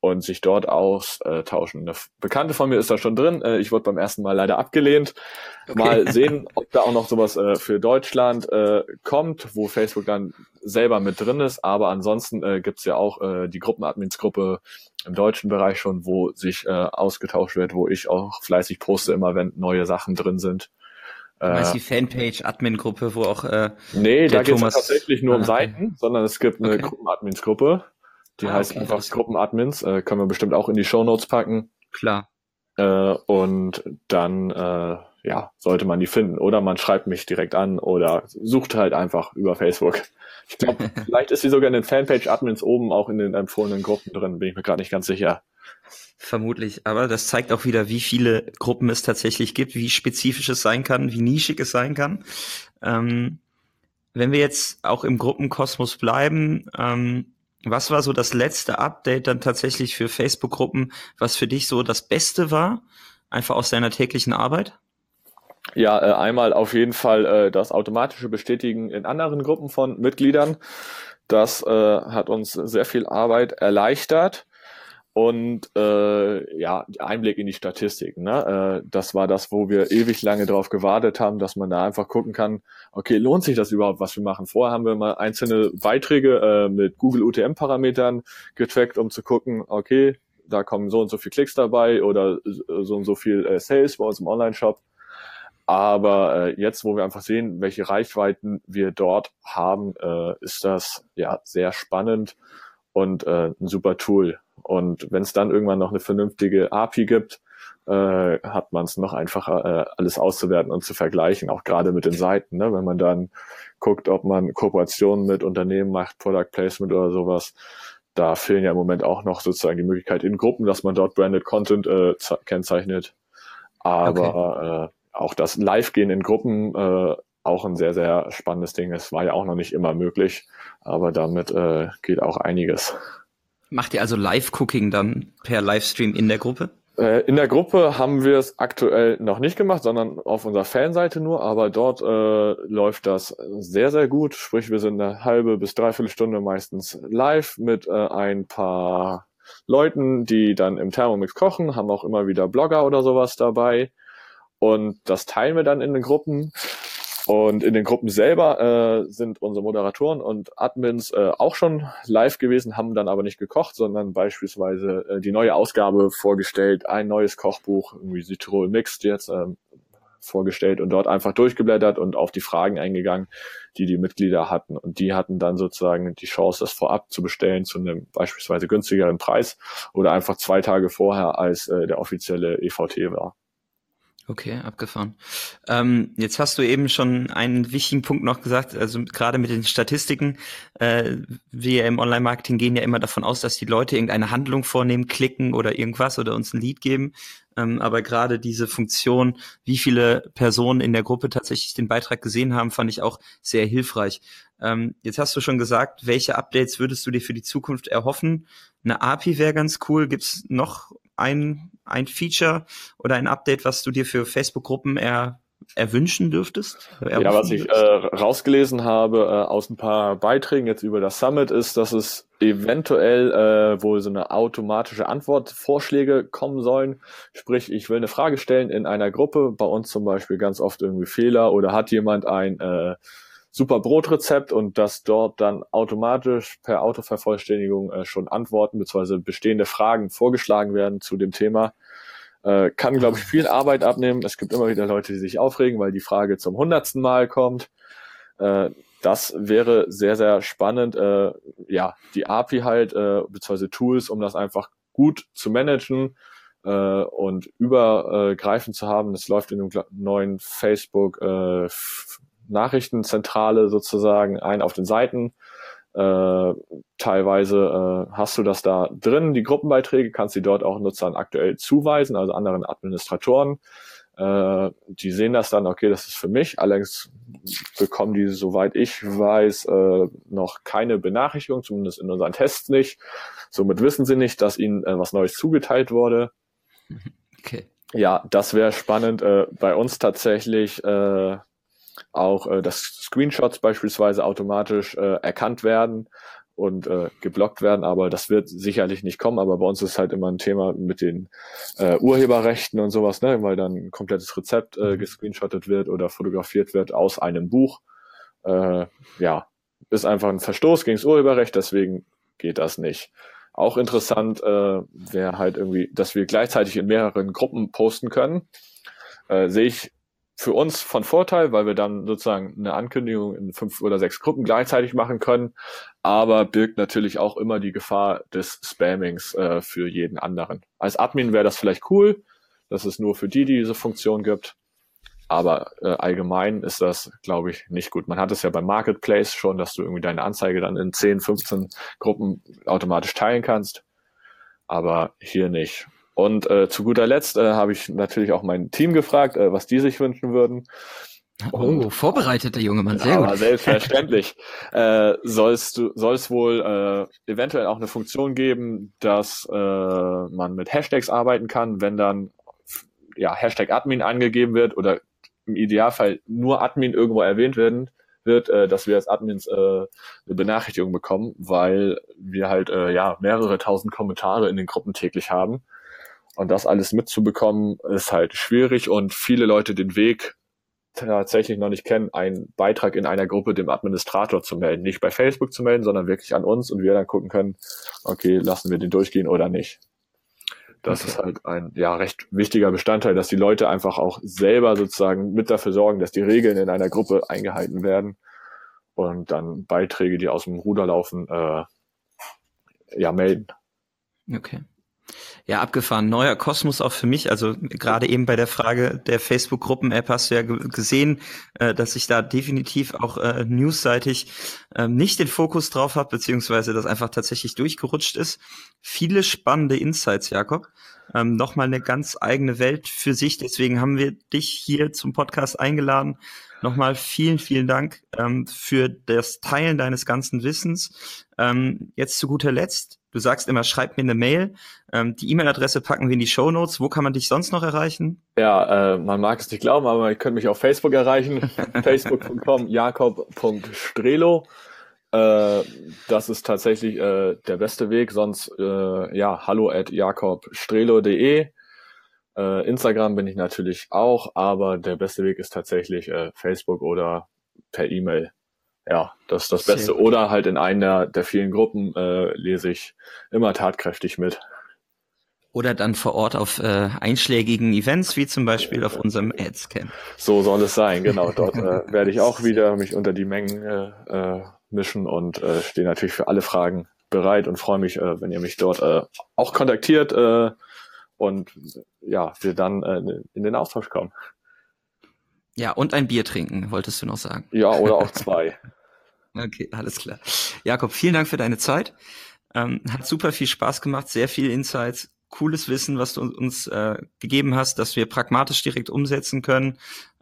[0.00, 1.82] und sich dort austauschen.
[1.82, 3.42] Eine Bekannte von mir ist da schon drin.
[3.42, 5.14] Äh, ich wurde beim ersten Mal leider abgelehnt.
[5.68, 5.78] Okay.
[5.78, 10.32] Mal sehen, ob da auch noch sowas äh, für Deutschland äh, kommt, wo Facebook dann
[10.62, 11.62] selber mit drin ist.
[11.64, 14.60] Aber ansonsten gibt's ja auch die Gruppenadminsgruppe
[15.06, 19.54] im deutschen Bereich schon, wo sich ausgetauscht wird, wo ich auch fleißig poste, immer wenn
[19.56, 20.68] neue Sachen drin sind.
[21.38, 25.96] Meinst die Fanpage-Admin-Gruppe, wo auch äh, Nee, da geht es tatsächlich nur um ah, Seiten,
[25.96, 26.82] sondern es gibt eine okay.
[26.82, 27.84] Gruppenadminsgruppe.
[28.40, 31.26] Die ah, heißt okay, einfach Gruppenadmins, äh, können wir bestimmt auch in die Show Notes
[31.26, 31.70] packen.
[31.92, 32.30] Klar.
[32.76, 36.38] Äh, und dann äh, ja, sollte man die finden.
[36.38, 40.02] Oder man schreibt mich direkt an oder sucht halt einfach über Facebook.
[40.48, 44.12] Ich glaube, vielleicht ist sie sogar in den Fanpage-Admins oben auch in den empfohlenen Gruppen
[44.12, 45.44] drin, bin ich mir gerade nicht ganz sicher.
[46.18, 50.60] Vermutlich, aber das zeigt auch wieder, wie viele Gruppen es tatsächlich gibt, wie spezifisch es
[50.60, 52.24] sein kann, wie nischig es sein kann.
[52.82, 53.38] Ähm,
[54.12, 57.26] wenn wir jetzt auch im Gruppenkosmos bleiben, ähm,
[57.64, 62.06] was war so das letzte Update dann tatsächlich für Facebook-Gruppen, was für dich so das
[62.08, 62.82] Beste war,
[63.28, 64.78] einfach aus deiner täglichen Arbeit?
[65.74, 70.56] Ja, äh, einmal auf jeden Fall äh, das automatische Bestätigen in anderen Gruppen von Mitgliedern.
[71.28, 74.46] Das äh, hat uns sehr viel Arbeit erleichtert
[75.12, 78.22] und äh, ja, Einblick in die Statistiken.
[78.22, 78.80] Ne?
[78.82, 82.06] Äh, das war das, wo wir ewig lange darauf gewartet haben, dass man da einfach
[82.06, 84.46] gucken kann, okay, lohnt sich das überhaupt, was wir machen?
[84.46, 88.22] Vorher haben wir mal einzelne Beiträge äh, mit Google UTM-Parametern
[88.54, 92.96] getrackt, um zu gucken, okay, da kommen so und so viel Klicks dabei oder so
[92.96, 94.80] und so viel äh, Sales bei uns im Online-Shop.
[95.66, 101.04] Aber äh, jetzt, wo wir einfach sehen, welche Reichweiten wir dort haben, äh, ist das
[101.14, 102.36] ja sehr spannend
[102.92, 104.40] und äh, ein super Tool.
[104.70, 107.40] Und wenn es dann irgendwann noch eine vernünftige API gibt,
[107.88, 112.04] äh, hat man es noch einfacher, äh, alles auszuwerten und zu vergleichen, auch gerade mit
[112.04, 112.58] den Seiten.
[112.58, 112.72] Ne?
[112.72, 113.30] Wenn man dann
[113.80, 117.52] guckt, ob man Kooperationen mit Unternehmen macht, Product Placement oder sowas,
[118.14, 121.16] da fehlen ja im Moment auch noch sozusagen die Möglichkeit in Gruppen, dass man dort
[121.16, 122.14] Branded Content äh,
[122.44, 123.16] kennzeichnet.
[123.80, 124.84] Aber okay.
[124.84, 128.92] äh, auch das Live-Gehen in Gruppen äh, auch ein sehr, sehr spannendes Ding.
[128.92, 130.46] Es war ja auch noch nicht immer möglich,
[130.82, 132.94] aber damit äh, geht auch einiges.
[133.70, 136.70] Macht ihr also Live-Cooking dann per Livestream in der Gruppe?
[136.98, 141.20] Äh, in der Gruppe haben wir es aktuell noch nicht gemacht, sondern auf unserer Fanseite
[141.20, 143.28] nur, aber dort äh, läuft das
[143.60, 144.34] sehr, sehr gut.
[144.34, 149.26] Sprich, wir sind eine halbe bis dreiviertel Stunde meistens live mit äh, ein paar
[149.66, 153.90] Leuten, die dann im Thermomix kochen, haben auch immer wieder Blogger oder sowas dabei.
[154.58, 156.52] Und das teilen wir dann in den Gruppen.
[157.30, 162.38] Und in den Gruppen selber äh, sind unsere Moderatoren und Admins äh, auch schon live
[162.38, 167.36] gewesen, haben dann aber nicht gekocht, sondern beispielsweise äh, die neue Ausgabe vorgestellt, ein neues
[167.36, 169.58] Kochbuch, irgendwie Südtirol Mixed jetzt ähm,
[170.18, 173.28] vorgestellt und dort einfach durchgeblättert und auf die Fragen eingegangen,
[173.76, 174.76] die die Mitglieder hatten.
[174.76, 179.18] Und die hatten dann sozusagen die Chance, das vorab zu bestellen zu einem beispielsweise günstigeren
[179.18, 179.56] Preis
[179.92, 183.36] oder einfach zwei Tage vorher, als äh, der offizielle EVT war.
[184.30, 185.16] Okay, abgefahren.
[185.66, 189.64] Ähm, jetzt hast du eben schon einen wichtigen Punkt noch gesagt, also gerade mit den
[189.64, 190.38] Statistiken.
[190.74, 191.16] Äh,
[191.50, 195.52] wir im Online-Marketing gehen ja immer davon aus, dass die Leute irgendeine Handlung vornehmen, klicken
[195.52, 197.12] oder irgendwas oder uns ein Lied geben.
[197.56, 202.54] Ähm, aber gerade diese Funktion, wie viele Personen in der Gruppe tatsächlich den Beitrag gesehen
[202.54, 204.20] haben, fand ich auch sehr hilfreich.
[204.60, 208.46] Ähm, jetzt hast du schon gesagt, welche Updates würdest du dir für die Zukunft erhoffen?
[208.84, 210.06] Eine API wäre ganz cool.
[210.06, 212.66] Gibt's noch ein, ein Feature
[212.98, 215.40] oder ein Update, was du dir für Facebook-Gruppen eher
[215.74, 216.90] erwünschen dürftest?
[217.08, 221.50] Ja, was ich äh, rausgelesen habe äh, aus ein paar Beiträgen jetzt über das Summit
[221.50, 227.00] ist, dass es eventuell äh, wohl so eine automatische Antwortvorschläge kommen sollen.
[227.34, 230.82] Sprich, ich will eine Frage stellen in einer Gruppe, bei uns zum Beispiel ganz oft
[230.82, 232.94] irgendwie Fehler oder hat jemand ein äh,
[233.50, 239.18] super Brotrezept und dass dort dann automatisch per Autovervollständigung äh, schon Antworten bzw.
[239.18, 241.74] bestehende Fragen vorgeschlagen werden zu dem Thema.
[242.42, 244.22] Äh, kann, glaube ich, viel Arbeit abnehmen.
[244.24, 247.70] Es gibt immer wieder Leute, die sich aufregen, weil die Frage zum hundertsten Mal kommt.
[248.38, 248.70] Äh,
[249.02, 250.94] das wäre sehr, sehr spannend.
[250.94, 251.32] Äh,
[251.68, 256.16] ja, die API halt, äh, beziehungsweise Tools, um das einfach gut zu managen
[256.64, 256.70] äh,
[257.02, 259.12] und übergreifend zu haben.
[259.12, 261.68] Das läuft in einem neuen Facebook äh,
[262.50, 265.32] Nachrichtenzentrale sozusagen ein auf den Seiten.
[265.92, 266.52] Äh,
[266.98, 271.56] teilweise äh, hast du das da drin, die Gruppenbeiträge, kannst sie dort auch Nutzern aktuell
[271.56, 273.58] zuweisen, also anderen Administratoren.
[274.16, 276.58] Äh, die sehen das dann, okay, das ist für mich.
[276.58, 277.10] Allerdings
[277.78, 283.00] bekommen die, soweit ich weiß, äh, noch keine Benachrichtigung, zumindest in unseren Tests nicht.
[283.50, 286.30] Somit wissen sie nicht, dass ihnen äh, was Neues zugeteilt wurde.
[287.42, 287.70] Okay.
[287.94, 289.22] Ja, das wäre spannend.
[289.22, 291.38] Äh, bei uns tatsächlich äh,
[292.12, 296.08] auch, äh, dass Screenshots beispielsweise automatisch äh, erkannt werden
[296.60, 299.38] und äh, geblockt werden, aber das wird sicherlich nicht kommen.
[299.38, 301.30] Aber bei uns ist halt immer ein Thema mit den
[301.78, 304.98] äh, Urheberrechten und sowas, ne, weil dann ein komplettes Rezept äh, mhm.
[304.98, 307.80] gescreenshottet wird oder fotografiert wird aus einem Buch.
[308.42, 308.86] Äh,
[309.18, 309.46] ja,
[309.88, 312.04] ist einfach ein Verstoß gegen das Urheberrecht, deswegen
[312.36, 313.10] geht das nicht.
[313.54, 314.46] Auch interessant äh,
[314.92, 318.48] wäre halt irgendwie, dass wir gleichzeitig in mehreren Gruppen posten können.
[319.28, 319.92] Äh, Sehe ich
[320.40, 324.42] für uns von Vorteil, weil wir dann sozusagen eine Ankündigung in fünf oder sechs Gruppen
[324.42, 325.52] gleichzeitig machen können,
[326.02, 330.62] aber birgt natürlich auch immer die Gefahr des Spammings äh, für jeden anderen.
[330.78, 332.24] Als Admin wäre das vielleicht cool,
[332.70, 334.56] dass es nur für die, die diese Funktion gibt,
[335.28, 338.08] aber äh, allgemein ist das, glaube ich, nicht gut.
[338.08, 341.20] Man hat es ja beim Marketplace schon, dass du irgendwie deine Anzeige dann in 10,
[341.20, 341.68] 15
[341.98, 343.84] Gruppen automatisch teilen kannst,
[344.66, 345.86] aber hier nicht.
[346.14, 349.66] Und äh, zu guter Letzt äh, habe ich natürlich auch mein Team gefragt, äh, was
[349.66, 350.66] die sich wünschen würden.
[351.52, 353.38] Oh, Und, vorbereitet der junge Mann, sehr aber gut.
[353.38, 354.36] selbstverständlich.
[354.72, 360.54] äh, sollst du, soll es wohl äh, eventuell auch eine Funktion geben, dass äh, man
[360.54, 362.30] mit Hashtags arbeiten kann, wenn dann
[363.16, 365.00] ja, Hashtag Admin angegeben wird oder
[365.46, 367.90] im Idealfall nur Admin irgendwo erwähnt werden,
[368.24, 369.88] wird, äh, dass wir als Admins äh, eine
[370.26, 375.62] Benachrichtigung bekommen, weil wir halt äh, ja mehrere tausend Kommentare in den Gruppen täglich haben
[376.36, 380.36] und das alles mitzubekommen, ist halt schwierig und viele Leute den Weg
[380.94, 384.82] tatsächlich noch nicht kennen, einen Beitrag in einer Gruppe dem Administrator zu melden.
[384.82, 387.56] Nicht bei Facebook zu melden, sondern wirklich an uns und wir dann gucken können,
[388.04, 389.80] okay, lassen wir den durchgehen oder nicht.
[390.82, 391.10] Das okay.
[391.10, 395.50] ist halt ein ja recht wichtiger Bestandteil, dass die Leute einfach auch selber sozusagen mit
[395.50, 398.16] dafür sorgen, dass die Regeln in einer Gruppe eingehalten werden
[398.94, 401.64] und dann Beiträge, die aus dem Ruder laufen, äh,
[402.96, 403.46] ja melden.
[404.32, 404.60] Okay.
[405.46, 406.08] Ja, abgefahren.
[406.08, 407.30] Neuer Kosmos auch für mich.
[407.30, 411.20] Also gerade eben bei der Frage der Facebook-Gruppen-App hast du ja gesehen,
[411.54, 414.30] äh, dass ich da definitiv auch äh, newsseitig
[414.74, 418.38] äh, nicht den Fokus drauf habe, beziehungsweise das einfach tatsächlich durchgerutscht ist.
[418.80, 420.68] Viele spannende Insights, Jakob.
[421.14, 423.38] Ähm, Nochmal eine ganz eigene Welt für sich.
[423.38, 426.16] Deswegen haben wir dich hier zum Podcast eingeladen.
[426.62, 431.26] Nochmal vielen, vielen Dank ähm, für das Teilen deines ganzen Wissens.
[431.38, 434.54] Ähm, jetzt zu guter Letzt Du sagst immer, schreib mir eine Mail.
[434.92, 436.80] Ähm, die E-Mail-Adresse packen wir in die Show Notes.
[436.80, 438.22] Wo kann man dich sonst noch erreichen?
[438.38, 441.50] Ja, äh, man mag es nicht glauben, aber ihr könnt mich auf Facebook erreichen.
[441.82, 444.46] Facebook.com jakob.strelo.
[445.12, 445.62] Äh,
[446.08, 448.12] das ist tatsächlich äh, der beste Weg.
[448.12, 451.48] Sonst äh, ja, hallo at jakobstrelo.de.
[452.36, 457.28] Äh, Instagram bin ich natürlich auch, aber der beste Weg ist tatsächlich äh, Facebook oder
[457.72, 458.30] per E-Mail
[458.88, 459.92] ja, das ist das Sehr Beste.
[459.92, 460.02] Gut.
[460.02, 462.94] Oder halt in einer der vielen Gruppen äh, lese ich
[463.30, 464.40] immer tatkräftig mit.
[465.52, 469.90] Oder dann vor Ort auf äh, einschlägigen Events, wie zum Beispiel auf unserem Ads-Camp.
[470.16, 471.32] So soll es sein, genau.
[471.32, 471.60] Dort äh,
[471.92, 476.12] werde ich auch wieder mich unter die Mengen äh, äh, mischen und äh, stehe natürlich
[476.12, 479.02] für alle Fragen bereit und freue mich, äh, wenn ihr mich dort äh,
[479.34, 480.12] auch kontaktiert.
[480.12, 480.50] Äh,
[481.16, 481.52] und
[482.00, 484.12] ja, wir dann äh, in den Austausch kommen.
[485.60, 487.44] Ja, und ein Bier trinken, wolltest du noch sagen.
[487.52, 488.58] Ja, oder auch zwei.
[489.34, 490.18] okay, alles klar.
[490.64, 491.92] Jakob, vielen Dank für deine Zeit.
[492.54, 496.96] Ähm, hat super viel Spaß gemacht, sehr viel Insights, cooles Wissen, was du uns äh,
[497.18, 499.76] gegeben hast, dass wir pragmatisch direkt umsetzen können.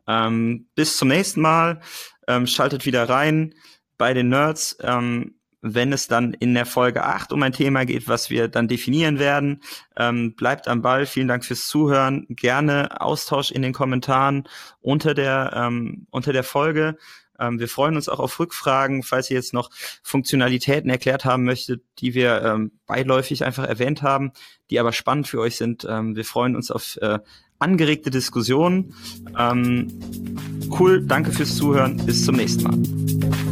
[0.09, 1.83] Ähm, bis zum nächsten Mal.
[2.27, 3.55] Ähm, schaltet wieder rein
[3.97, 4.77] bei den Nerds.
[4.81, 8.69] Ähm, wenn es dann in der Folge 8 um ein Thema geht, was wir dann
[8.69, 9.63] definieren werden.
[9.97, 11.07] Ähm, bleibt am Ball.
[11.07, 12.27] Vielen Dank fürs Zuhören.
[12.29, 14.49] Gerne Austausch in den Kommentaren
[14.81, 16.97] unter der, ähm, unter der Folge.
[17.39, 19.71] Ähm, wir freuen uns auch auf Rückfragen, falls ihr jetzt noch
[20.03, 24.33] Funktionalitäten erklärt haben möchtet, die wir ähm, beiläufig einfach erwähnt haben,
[24.71, 25.87] die aber spannend für euch sind.
[25.89, 27.19] Ähm, wir freuen uns auf äh,
[27.59, 28.95] angeregte Diskussionen.
[29.39, 29.89] Ähm,
[30.79, 31.97] cool, danke fürs Zuhören.
[32.05, 33.48] Bis zum nächsten Mal.